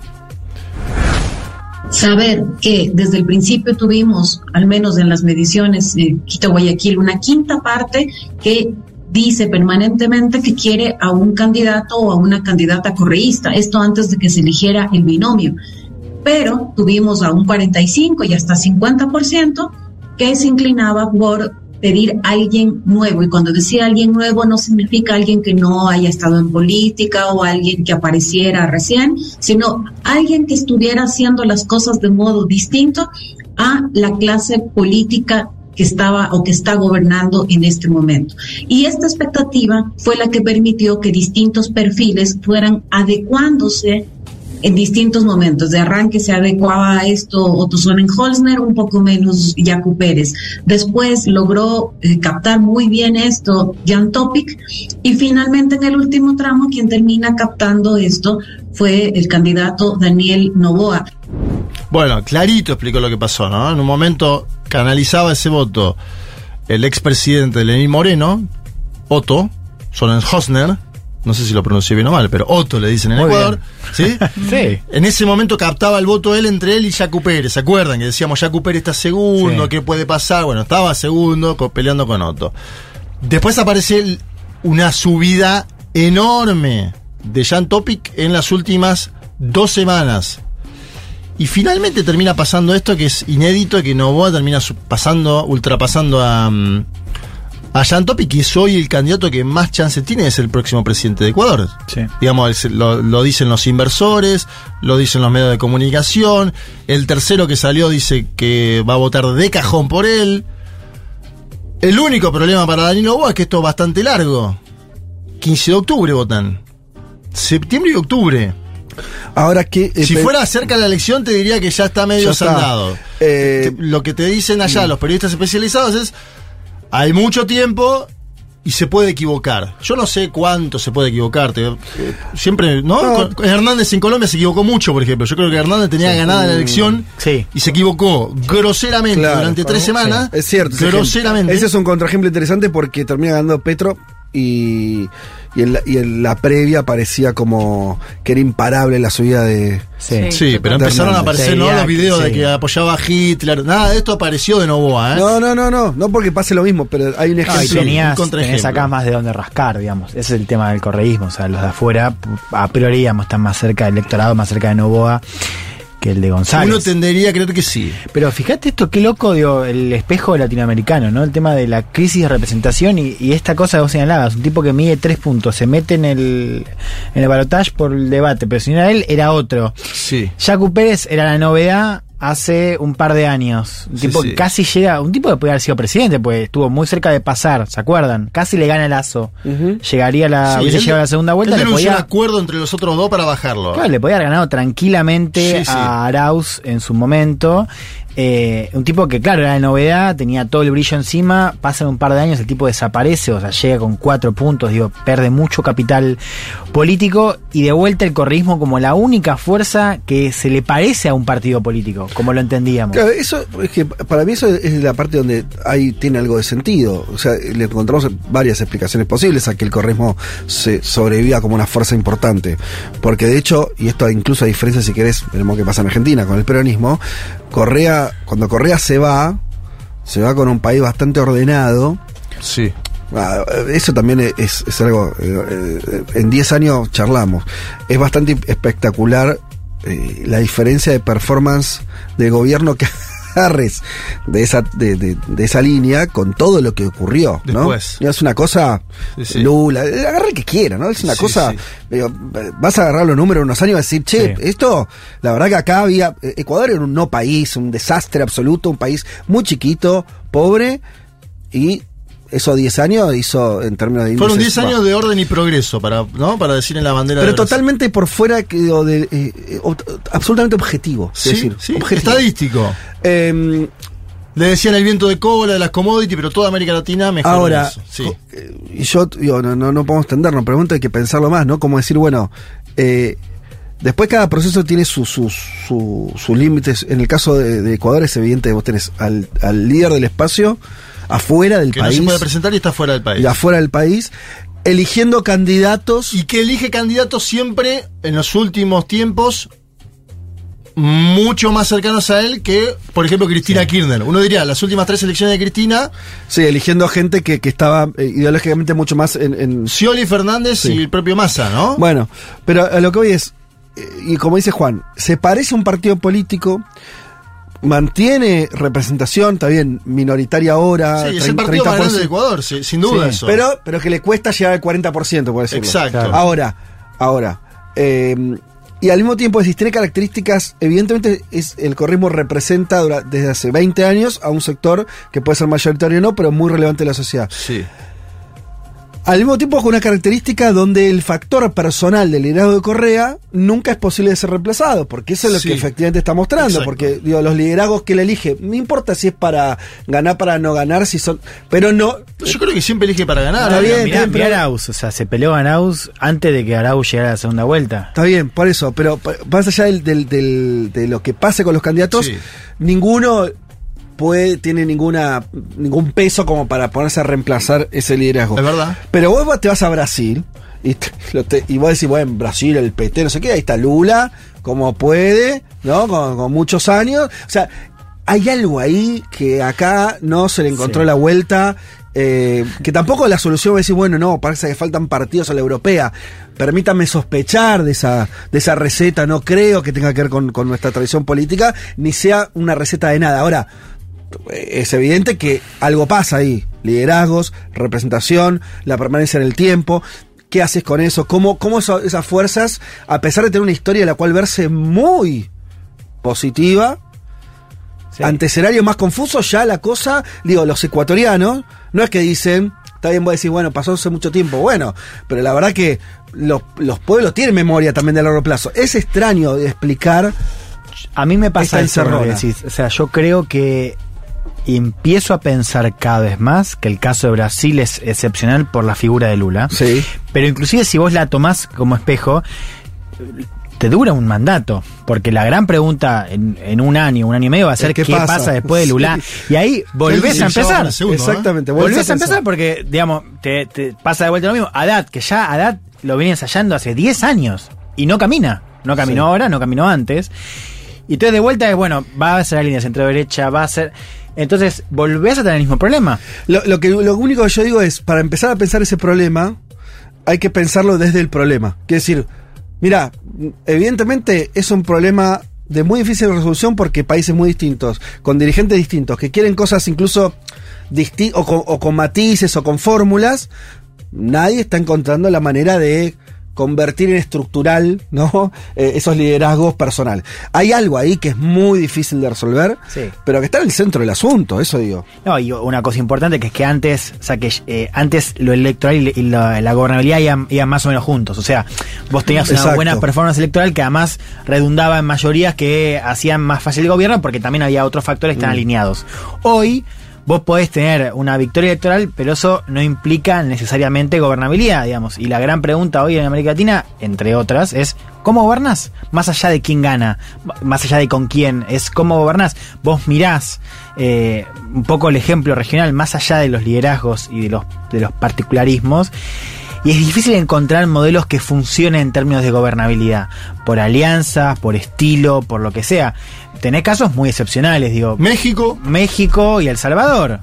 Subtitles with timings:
[1.89, 7.19] saber que desde el principio tuvimos, al menos en las mediciones de Quito Guayaquil, una
[7.19, 8.13] quinta parte
[8.43, 8.75] que
[9.11, 14.17] dice permanentemente que quiere a un candidato o a una candidata correísta, esto antes de
[14.17, 15.55] que se eligiera el binomio.
[16.23, 19.71] Pero tuvimos a un 45 y hasta 50%
[20.17, 23.23] que se inclinaba por pedir a alguien nuevo.
[23.23, 27.43] Y cuando decía alguien nuevo no significa alguien que no haya estado en política o
[27.43, 33.09] alguien que apareciera recién, sino alguien que estuviera haciendo las cosas de modo distinto
[33.57, 38.35] a la clase política que estaba o que está gobernando en este momento.
[38.67, 44.05] Y esta expectativa fue la que permitió que distintos perfiles fueran adecuándose
[44.61, 45.69] en distintos momentos.
[45.69, 50.33] De arranque se adecuaba a esto Otto Sonnenholzner, un poco menos Jaco Pérez.
[50.65, 54.59] Después logró eh, captar muy bien esto Jan Topic
[55.01, 58.39] y finalmente en el último tramo quien termina captando esto
[58.73, 61.05] fue el candidato Daniel Novoa.
[61.91, 63.71] Bueno, clarito explicó lo que pasó, ¿no?
[63.71, 65.97] En un momento canalizaba ese voto
[66.67, 68.43] el expresidente Lenín Moreno,
[69.07, 69.49] Otto
[69.91, 70.77] Sonnenhosner,
[71.25, 73.59] no sé si lo pronuncié bien o mal, pero Otto le dicen en Muy Ecuador,
[73.91, 74.17] ¿sí?
[74.49, 74.79] Sí.
[74.91, 77.99] En ese momento captaba el voto él entre él y Jacu Pérez, ¿se acuerdan?
[77.99, 79.69] Que decíamos, Jacu Pérez está segundo, Sí.
[79.69, 80.45] ¿qué puede pasar?
[80.45, 82.53] Bueno, estaba segundo, peleando con Otto.
[83.21, 84.19] Después aparece
[84.63, 90.39] una subida enorme de Jan Topic en las últimas dos semanas.
[91.39, 96.85] Y finalmente termina pasando esto que es inédito, que Novoa termina pasando, ultrapasando a, mm,
[97.71, 100.51] a Jan Topic, que es hoy el candidato que más chance tiene de ser el
[100.51, 101.69] próximo presidente de Ecuador.
[101.87, 102.01] Sí.
[102.19, 104.49] Digamos, lo, lo dicen los inversores,
[104.81, 106.53] lo dicen los medios de comunicación.
[106.87, 110.43] El tercero que salió dice que va a votar de cajón por él.
[111.79, 114.59] El único problema para Daniel Novoa es que esto es bastante largo.
[115.39, 116.61] 15 de octubre votan.
[117.31, 118.53] Septiembre y octubre.
[119.35, 119.91] Ahora que.
[119.95, 122.97] eh, Si fuera cerca de la elección, te diría que ya está medio saldado.
[123.19, 126.13] Eh, Lo que te dicen allá los periodistas especializados es:
[126.91, 128.07] hay mucho tiempo
[128.63, 129.75] y se puede equivocar.
[129.81, 131.53] Yo no sé cuánto se puede equivocar.
[131.53, 131.77] te- eh,
[132.35, 133.29] siempre, ¿no?
[133.41, 135.25] Hernández en Colombia se equivocó mucho, por ejemplo.
[135.25, 137.47] Yo creo que Hernández tenía ganada la elección Sí.
[137.53, 139.85] y se equivocó groseramente Claro, durante tres sí.
[139.87, 140.29] semanas.
[140.33, 140.75] Es cierto.
[140.79, 141.53] Groseramente.
[141.53, 143.97] Ese es un contraejemplo interesante porque termina ganando Petro
[144.33, 145.07] y,
[145.55, 149.81] y, en la, y en la previa parecía como que era imparable la subida de.
[149.97, 150.31] Sí.
[150.31, 151.71] Sí, pero empezaron a aparecer ¿no?
[151.71, 153.65] Los videos de que apoyaba a Hitler.
[153.65, 155.15] Nada de esto apareció de Novoa, ¿eh?
[155.17, 155.91] No, no, no, no.
[155.91, 157.79] No porque pase lo mismo, pero hay un y ejemplo.
[157.79, 158.61] tenías, un contraejemplo.
[158.61, 160.11] tenés acá más de dónde rascar, digamos.
[160.11, 161.25] Ese es el tema del correísmo.
[161.25, 162.13] O sea, los de afuera,
[162.51, 165.21] a priori, digamos, están más cerca del electorado, más cerca de Novoa
[165.99, 166.69] que el de González.
[166.69, 167.93] Uno tendería a creer que sí.
[168.13, 171.23] Pero fíjate esto, qué loco, digo, el espejo latinoamericano, ¿no?
[171.23, 174.41] El tema de la crisis de representación y, y esta cosa que vos señalabas, un
[174.41, 176.65] tipo que mide tres puntos, se mete en el,
[177.15, 179.73] en el balotaje por el debate, pero si no era él, era otro.
[179.93, 180.31] Sí.
[180.39, 183.87] Jacu Pérez era la novedad hace un par de años.
[183.91, 184.29] Un Sí, tipo sí.
[184.29, 187.21] que casi llega, un tipo que puede haber sido presidente, pues estuvo muy cerca de
[187.21, 188.29] pasar, ¿se acuerdan?
[188.31, 189.31] Casi le gana el lazo.
[189.91, 191.97] Llegaría a la, Sí, hubiese él- llegado a la segunda vuelta, él le podía, un
[191.97, 193.73] acuerdo entre los otros dos para bajarlo.
[193.73, 197.67] Claro, le podía haber ganado tranquilamente a Arauz en su momento.
[198.15, 201.55] Eh, un tipo que, claro, era de novedad, tenía todo el brillo encima.
[201.61, 204.91] Pasan un par de años, el tipo desaparece, o sea, llega con cuatro puntos, digo,
[205.05, 206.17] pierde mucho capital
[206.71, 211.13] político y de vuelta el correísmo como la única fuerza que se le parece a
[211.13, 212.95] un partido político, como lo entendíamos.
[212.95, 216.43] Claro, eso es que para mí eso es la parte donde ahí tiene algo de
[216.43, 217.05] sentido.
[217.13, 220.17] O sea, le encontramos varias explicaciones posibles a que el correísmo
[220.47, 222.57] se sobreviva como una fuerza importante.
[223.01, 226.25] Porque de hecho, y esto incluso a diferencia, si querés, veremos qué pasa en Argentina
[226.25, 226.99] con el peronismo,
[227.51, 229.39] Correa, cuando Correa se va,
[230.03, 231.97] se va con un país bastante ordenado.
[232.39, 232.73] Sí.
[233.15, 237.43] Ah, Eso también es, es algo, eh, eh, en 10 años charlamos.
[237.87, 239.39] Es bastante espectacular
[239.83, 241.81] eh, la diferencia de performance
[242.17, 242.87] del gobierno que
[243.39, 243.81] agarres
[244.27, 247.59] de esa, de, de- de esa línea con todo lo que ocurrió, ¿no?
[247.71, 247.97] Después.
[247.99, 248.81] Es una cosa,
[249.23, 249.39] Sí.
[249.39, 250.89] Lula, agarra el que quiera, ¿no?
[250.89, 251.57] Es una Sí, cosa, sí.
[251.89, 252.09] digo,
[252.59, 254.87] vas a agarrar los números unos años y vas a decir, che, esto,
[255.21, 258.77] la verdad que acá había, eh, Ecuador era un no país, un desastre absoluto, un
[258.77, 260.81] país muy chiquito, pobre,
[261.51, 261.81] y
[262.31, 265.79] esos 10 años hizo en términos de Fueron índices 10 años de orden y progreso,
[265.81, 266.37] para, ¿no?
[266.37, 269.61] Para decir en la bandera Pero de totalmente por fuera que, digo, de, eh, eh,
[270.11, 271.11] absolutamente objetivo.
[271.13, 272.11] Sí, es decir, sí, objetivo.
[272.11, 272.75] estadístico.
[273.03, 273.67] Eh,
[274.35, 277.31] Le decían el viento de cola, de las commodities, pero toda América Latina mejor.
[277.31, 277.81] Ahora, eso.
[277.89, 278.03] Sí.
[278.31, 281.59] eh, y yo digo, no, no, no podemos tendernos, pregunta hay que pensarlo más, ¿no?
[281.59, 282.31] Como decir, bueno,
[282.77, 283.17] eh,
[283.81, 285.33] después cada proceso tiene sus sus
[285.67, 286.85] su- sus límites.
[286.87, 290.03] En el caso de, de Ecuador es evidente que vos tenés al, al líder del
[290.05, 290.57] espacio
[291.09, 293.21] afuera del que no país se puede presentar y está fuera del país.
[293.23, 294.11] y afuera del país,
[294.63, 296.13] eligiendo candidatos.
[296.13, 299.49] Y que elige candidatos siempre, en los últimos tiempos,
[300.75, 304.01] mucho más cercanos a él que, por ejemplo, Cristina Kirchner.
[304.03, 305.91] Uno diría, las últimas tres elecciones de Cristina,
[306.29, 310.73] Sí, eligiendo gente que, que estaba eh, ideológicamente mucho más en- en, Scioli Fernández Sí.
[310.73, 311.75] y el propio Massa, ¿no?
[311.77, 312.07] Bueno,
[312.45, 313.33] pero a lo que voy es,
[313.75, 316.63] eh, y como dice Juan, se parece a un partido político,
[317.61, 322.05] mantiene representación, está bien, minoritaria ahora, sí, es el 30, partido más grande de 30%,
[322.05, 323.27] Ecuador, sí, sin duda Sí, eso.
[323.27, 325.65] pero, pero que le cuesta llegar al 40%, por decirlo.
[325.65, 325.91] Exacto.
[325.99, 326.15] Claro.
[326.15, 326.55] Ahora,
[326.97, 327.39] ahora,
[327.75, 328.15] eh,
[328.81, 333.51] y al mismo tiempo, si tiene características, evidentemente es, el corrismo representa dura- desde hace
[333.51, 336.87] 20 años a un sector que puede ser mayoritario o no, pero muy relevante en
[336.87, 337.27] la sociedad.
[337.29, 337.65] Sí.
[339.09, 343.71] Al mismo tiempo con una característica donde el factor personal del liderazgo de Correa nunca
[343.71, 345.47] es posible de ser reemplazado, porque eso es lo Sí.
[345.49, 346.65] que efectivamente está mostrando, Exacto.
[346.65, 350.53] porque digo, los liderazgos que él elige, no importa si es para ganar, para no
[350.53, 351.19] ganar, si son,
[351.49, 353.49] pero no, Yo creo que siempre elige para ganar.
[353.49, 357.09] Está bien, Mirá, mirá Arauz, o sea, se peleó Arauz antes de que Arauz llegara
[357.09, 357.85] a la segunda vuelta.
[357.87, 358.99] está bien, por eso, pero
[359.31, 362.15] más allá del, del- del- de lo que pase con los candidatos, Sí.
[362.59, 363.25] ninguno
[363.99, 365.25] puede, tiene ninguna,
[365.57, 368.37] ningún peso como para ponerse a reemplazar ese liderazgo.
[368.39, 368.77] Es verdad.
[368.91, 370.23] Pero vos te vas a Brasil
[370.63, 373.39] y, te- lo te- y vos decís, bueno, Brasil, el PT, no sé qué, ahí
[373.39, 375.87] está Lula, como puede, ¿no?
[375.89, 377.07] Con, con muchos años.
[377.27, 377.49] O sea,
[378.05, 380.87] hay algo ahí que acá no se le encontró Sí.
[380.87, 381.55] la vuelta.
[381.95, 385.39] eh, que tampoco la solución es decir, bueno, no, parece que faltan partidos a la
[385.41, 385.91] europea.
[386.37, 390.47] Permítanme sospechar de esa, de esa receta, no creo que tenga que ver con, con
[390.47, 393.19] nuestra tradición política, ni sea una receta de nada.
[393.19, 393.47] Ahora,
[394.31, 396.45] es evidente que algo pasa ahí.
[396.63, 399.81] Liderazgos, representación, la permanencia en el tiempo.
[400.29, 401.05] ¿Qué haces con eso?
[401.07, 404.47] ¿Cómo, cómo eso- esas fuerzas, a pesar de tener una historia de la cual verse
[404.49, 405.29] muy
[406.01, 406.79] positiva,
[407.91, 408.03] Sí.
[408.03, 411.43] ante escenarios más confusos, ya la cosa, digo, los ecuatorianos,
[411.73, 414.75] no es que dicen, está bien, voy a decir, bueno, pasó hace mucho tiempo, bueno,
[415.07, 415.79] pero la verdad que
[416.13, 418.51] los, los pueblos tienen memoria también de largo plazo.
[418.55, 420.13] Es extraño de explicar.
[420.95, 422.43] A mí me pasa eso decís.
[422.45, 423.75] O sea, yo creo que
[424.45, 428.75] empiezo a pensar cada vez más que el caso de Brasil es excepcional por la
[428.75, 429.47] figura de Lula.
[429.51, 429.83] Sí.
[430.13, 432.23] Pero inclusive si vos la tomás como espejo,
[433.57, 434.63] te dura un mandato.
[434.85, 437.73] Porque la gran pregunta en, en un año, un año y medio va a ser
[437.73, 438.07] ¿Qué qué, pasa?
[438.07, 438.31] pasa?
[438.31, 438.97] después de Lula.
[439.01, 439.33] Sí.
[439.33, 440.71] Y ahí volvés Sí, a empezar.
[440.71, 441.05] segundo, ¿eh?
[441.07, 441.51] Exactamente.
[441.51, 444.49] Volvés a empezar porque, digamos, te, te pasa de vuelta lo mismo.
[444.53, 448.43] Haddad, que ya Haddad lo viene ensayando hace 10 años y no camina.
[448.63, 449.07] No caminó Sí.
[449.09, 450.11] ahora, no caminó antes.
[450.89, 453.71] Y entonces de vuelta es, bueno, va a ser la línea centro-derecha, va a ser...
[454.15, 455.99] Entonces volvés a tener el mismo problema.
[456.25, 459.37] Lo, lo que, lo único que yo digo es, para empezar a pensar ese problema,
[460.05, 461.57] hay que pensarlo desde el problema.
[461.67, 462.07] Quiere decir,
[462.59, 462.91] mira,
[463.45, 468.97] evidentemente es un problema de muy difícil resolución porque países muy distintos, con dirigentes distintos,
[468.97, 470.15] que quieren cosas incluso
[471.13, 473.29] o, con, o con matices o con fórmulas,
[473.91, 475.95] nadie está encontrando la manera de
[476.33, 478.31] convertir en estructural ¿no?
[478.55, 480.03] Eh, esos liderazgos personales.
[480.33, 482.89] Hay algo ahí que es muy difícil de resolver, Sí.
[483.05, 484.85] pero que está en el centro del asunto, eso digo.
[485.05, 488.33] No, y una cosa importante que es que antes, o sea, que eh, antes lo
[488.33, 491.17] electoral y, y la, la gobernabilidad iban, iban más o menos juntos.
[491.17, 491.45] O sea,
[491.91, 492.55] vos tenías una Exacto.
[492.55, 497.19] buena performance electoral que además redundaba en mayorías que hacían más fácil el gobierno porque
[497.19, 498.33] también había otros factores que están Mm.
[498.33, 498.85] alineados.
[499.23, 499.63] Hoy,
[500.09, 504.97] vos podés tener una victoria electoral, pero eso no implica necesariamente gobernabilidad, digamos.
[504.97, 508.71] Y la gran pregunta hoy en América Latina, entre otras, es ¿cómo gobernás?
[508.89, 509.99] Más allá de quién gana,
[510.41, 512.35] más allá de con quién, es cómo gobernás.
[512.63, 513.39] Vos mirás
[513.77, 517.81] eh, un poco el ejemplo regional, más allá de los liderazgos y de los, de
[517.81, 518.91] los particularismos.
[519.65, 523.09] Y es difícil encontrar modelos que funcionen en términos de gobernabilidad,
[523.45, 525.93] por alianzas, por estilo, por lo que sea.
[526.41, 527.97] Tenés casos muy excepcionales, digo.
[527.97, 530.21] México, México y El Salvador.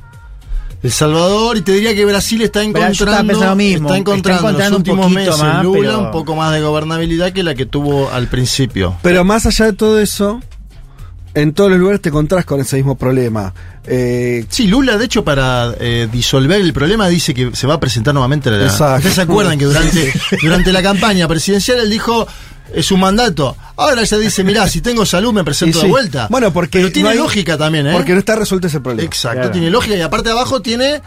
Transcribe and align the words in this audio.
El 0.82 0.91
Salvador, 0.93 1.57
y 1.57 1.62
te 1.62 1.72
diría 1.72 1.95
que 1.95 2.05
Brasil 2.05 2.41
está 2.43 2.62
yo 2.62 2.68
encontrando, 2.70 3.05
pensando 3.26 3.45
lo 3.47 3.57
mismo, 3.57 3.89
está 3.89 3.97
está 3.97 3.99
encontrando, 3.99 4.49
encontrando 4.49 4.62
en 4.62 4.66
un 4.66 4.72
los 4.72 4.78
últimos 4.78 5.07
poquito 5.07 5.30
meses 5.30 5.43
más, 5.43 5.64
Lula 5.64 5.80
pero- 5.80 6.01
un 6.01 6.11
poco 6.12 6.37
más 6.37 6.53
de 6.53 6.61
gobernabilidad 6.61 7.32
que 7.32 7.43
la 7.43 7.55
que 7.55 7.66
tuvo 7.66 8.11
al 8.11 8.28
principio. 8.28 8.97
Pero 9.03 9.24
más 9.24 9.47
allá 9.47 9.64
de 9.66 9.72
todo 9.72 9.99
eso, 10.01 10.41
en 11.34 11.53
todos 11.53 11.70
los 11.70 11.78
lugares 11.80 12.01
te 12.01 12.09
encontrás 12.11 12.45
con 12.45 12.61
ese 12.61 12.76
mismo 12.76 12.95
problema. 12.97 13.53
Eh, 13.87 14.45
Sí, 14.49 14.66
Lula, 14.66 14.97
de 14.97 15.05
hecho, 15.05 15.24
para 15.24 15.74
eh, 15.78 16.09
disolver 16.11 16.61
el 16.61 16.72
problema, 16.72 17.09
dice 17.09 17.32
que 17.34 17.51
se 17.55 17.66
va 17.66 17.74
a 17.74 17.80
presentar 17.80 18.12
nuevamente 18.14 18.51
la. 18.51 18.62
Exacto. 18.64 18.97
¿Ustedes 18.97 19.14
se 19.14 19.20
acuerdan 19.22 19.59
que 19.59 19.64
durante, 19.66 20.12
durante 20.43 20.72
la 20.72 20.82
campaña 20.82 21.28
presidencial 21.28 21.78
él 21.80 21.91
dijo. 21.91 22.26
Es 22.74 22.91
un 22.91 22.99
mandato. 22.99 23.57
Ahora 23.76 24.03
ya 24.03 24.18
dice, 24.18 24.43
mirá, 24.43 24.66
si 24.66 24.80
tengo 24.80 25.07
salud 25.07 25.32
me 25.32 25.45
presento 25.45 25.78
sí. 25.78 25.84
de 25.87 25.91
vuelta. 25.91 26.26
Bueno, 26.28 26.53
porque 26.53 26.78
Pero 26.80 26.91
tiene 26.91 27.09
no 27.11 27.12
hay- 27.12 27.18
lógica 27.18 27.57
también, 27.57 27.87
¿eh? 27.87 27.93
Porque 27.93 28.12
no 28.12 28.18
está 28.18 28.34
resuelto 28.34 28.66
ese 28.66 28.80
problema. 28.80 29.07
Exacto, 29.07 29.37
Claro. 29.39 29.53
tiene 29.53 29.70
lógica. 29.70 29.95
Y 29.97 30.01
aparte 30.01 30.30
de 30.30 30.32
abajo 30.32 30.61
tiene 30.61 31.01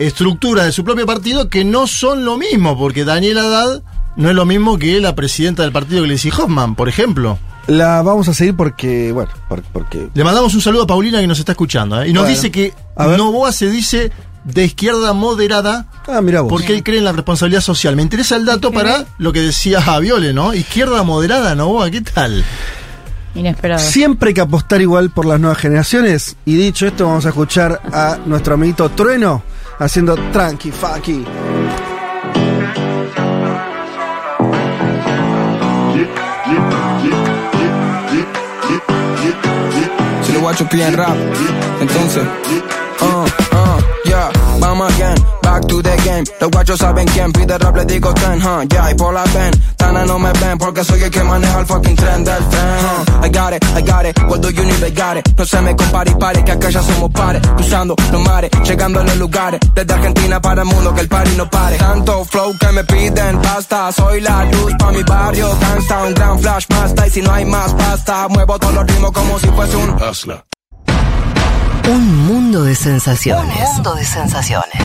estructuras 0.00 0.66
de 0.66 0.72
su 0.72 0.84
propio 0.84 1.06
partido 1.06 1.48
que 1.48 1.64
no 1.64 1.86
son 1.86 2.24
lo 2.24 2.36
mismo, 2.36 2.76
porque 2.76 3.04
Daniel 3.04 3.38
Haddad 3.38 3.82
no 4.16 4.28
es 4.30 4.34
lo 4.34 4.44
mismo 4.46 4.78
que 4.78 5.00
la 5.00 5.14
presidenta 5.14 5.62
del 5.62 5.70
partido 5.72 6.02
Gleisi 6.02 6.30
Hoffman, 6.30 6.74
por 6.74 6.88
ejemplo. 6.88 7.38
La 7.68 8.00
vamos 8.02 8.28
a 8.28 8.34
seguir 8.34 8.54
porque, 8.56 9.10
bueno, 9.12 9.30
por- 9.48 9.62
porque 9.62 10.08
Le 10.14 10.22
mandamos 10.24 10.54
un 10.54 10.60
saludo 10.60 10.84
a 10.84 10.86
Paulina 10.86 11.20
que 11.20 11.26
nos 11.26 11.38
está 11.38 11.52
escuchando, 11.52 12.00
¿eh? 12.00 12.08
Y 12.08 12.12
nos 12.12 12.22
Bueno. 12.22 12.36
dice 12.36 12.50
que. 12.52 12.72
Novoa 12.96 13.50
se 13.52 13.68
dice 13.70 14.12
de 14.44 14.64
izquierda 14.64 15.12
moderada 15.12 15.86
Ah, 16.06 16.20
mira 16.20 16.42
vos. 16.42 16.50
porque 16.50 16.72
él 16.72 16.84
cree 16.84 16.98
en 16.98 17.04
la 17.04 17.12
responsabilidad 17.12 17.60
social. 17.60 17.96
Me 17.96 18.02
interesa 18.02 18.36
el 18.36 18.44
dato 18.44 18.70
para 18.70 19.04
lo 19.18 19.32
que 19.32 19.40
decía 19.42 19.80
Viole, 19.98 20.32
¿no? 20.32 20.54
Izquierda 20.54 21.02
moderada, 21.02 21.54
Novoa, 21.56 21.90
¿qué 21.90 22.00
tal? 22.02 22.44
Inesperado. 23.34 23.80
Siempre 23.84 24.28
hay 24.28 24.34
que 24.34 24.40
apostar 24.40 24.80
igual 24.80 25.10
por 25.10 25.26
las 25.26 25.40
nuevas 25.40 25.58
generaciones. 25.58 26.36
Y 26.46 26.54
dicho 26.56 26.86
esto, 26.86 27.06
vamos 27.06 27.26
a 27.26 27.30
escuchar 27.30 27.82
a 27.92 28.18
nuestro 28.24 28.54
amiguito 28.54 28.88
Trueno 28.90 29.42
haciendo 29.78 30.14
tranqui, 30.32 30.70
fucky. 30.70 31.24
Guachos 40.46 40.68
piden 40.68 40.96
rap, 40.96 41.16
entonces, 41.80 42.22
vamos 44.76 44.94
again, 44.94 45.16
back 45.42 45.66
to 45.66 45.82
the 45.82 45.96
game. 46.04 46.24
Los 46.40 46.50
guachos 46.50 46.78
saben 46.78 47.06
quién 47.08 47.32
pide 47.32 47.58
rap, 47.58 47.76
les 47.76 47.86
digo 47.86 48.12
ten, 48.14 48.40
huh, 48.40 48.62
yeah, 48.68 48.90
y 48.90 48.94
por 48.94 49.12
la 49.14 49.24
ven, 49.24 49.50
Tana 49.76 50.04
no 50.04 50.18
me 50.18 50.32
ven 50.32 50.58
porque 50.58 50.84
soy 50.84 51.02
el 51.02 51.10
que 51.10 51.22
maneja 51.22 51.60
el 51.60 51.66
fucking 51.66 51.96
tren 51.96 52.24
del 52.24 52.44
tren, 52.48 52.78
huh. 52.82 53.24
I 53.24 53.28
got 53.28 53.52
it, 53.54 53.64
I 53.76 53.82
got 53.82 54.04
it, 54.04 54.18
what 54.28 54.40
do 54.40 54.50
you 54.50 54.64
need, 54.64 54.82
I 54.82 54.90
got 54.90 55.16
it. 55.16 55.26
No 55.36 55.44
se 55.44 55.60
me 55.60 55.74
compare 55.74 56.10
y 56.10 56.14
pare, 56.14 56.44
que 56.44 56.52
acá 56.52 56.70
ya 56.70 56.82
somos 56.82 57.10
pares, 57.10 57.42
cruzando 57.56 57.94
los 58.12 58.22
mares, 58.22 58.50
llegando 58.64 59.00
a 59.00 59.04
los 59.04 59.16
lugares, 59.16 59.60
desde 59.74 59.94
Argentina 59.94 60.40
para 60.40 60.62
el 60.62 60.68
mundo, 60.68 60.94
que 60.94 61.00
el 61.02 61.08
party 61.08 61.36
no 61.36 61.48
pare. 61.48 61.76
Tanto 61.78 62.24
flow 62.24 62.56
que 62.58 62.68
me 62.72 62.84
piden 62.84 63.40
pasta, 63.40 63.92
soy 63.92 64.20
la 64.20 64.44
luz 64.44 64.72
pa' 64.78 64.90
mi 64.92 65.02
barrio, 65.02 65.56
gangsta, 65.60 66.02
un 66.04 66.14
gran 66.14 66.38
flash 66.38 66.66
basta, 66.68 67.06
y 67.06 67.10
si 67.10 67.22
no 67.22 67.32
hay 67.32 67.44
más 67.44 67.72
pasta, 67.74 68.28
muevo 68.28 68.58
todos 68.58 68.74
los 68.74 68.86
ritmos 68.86 69.12
como 69.12 69.38
si 69.38 69.46
fuese 69.48 69.76
un 69.76 70.45
Un 71.88 72.26
mundo 72.26 72.64
de 72.64 72.74
sensaciones. 72.74 73.56
Un 73.56 73.74
mundo 73.76 73.94
de 73.94 74.04
sensaciones. 74.04 74.82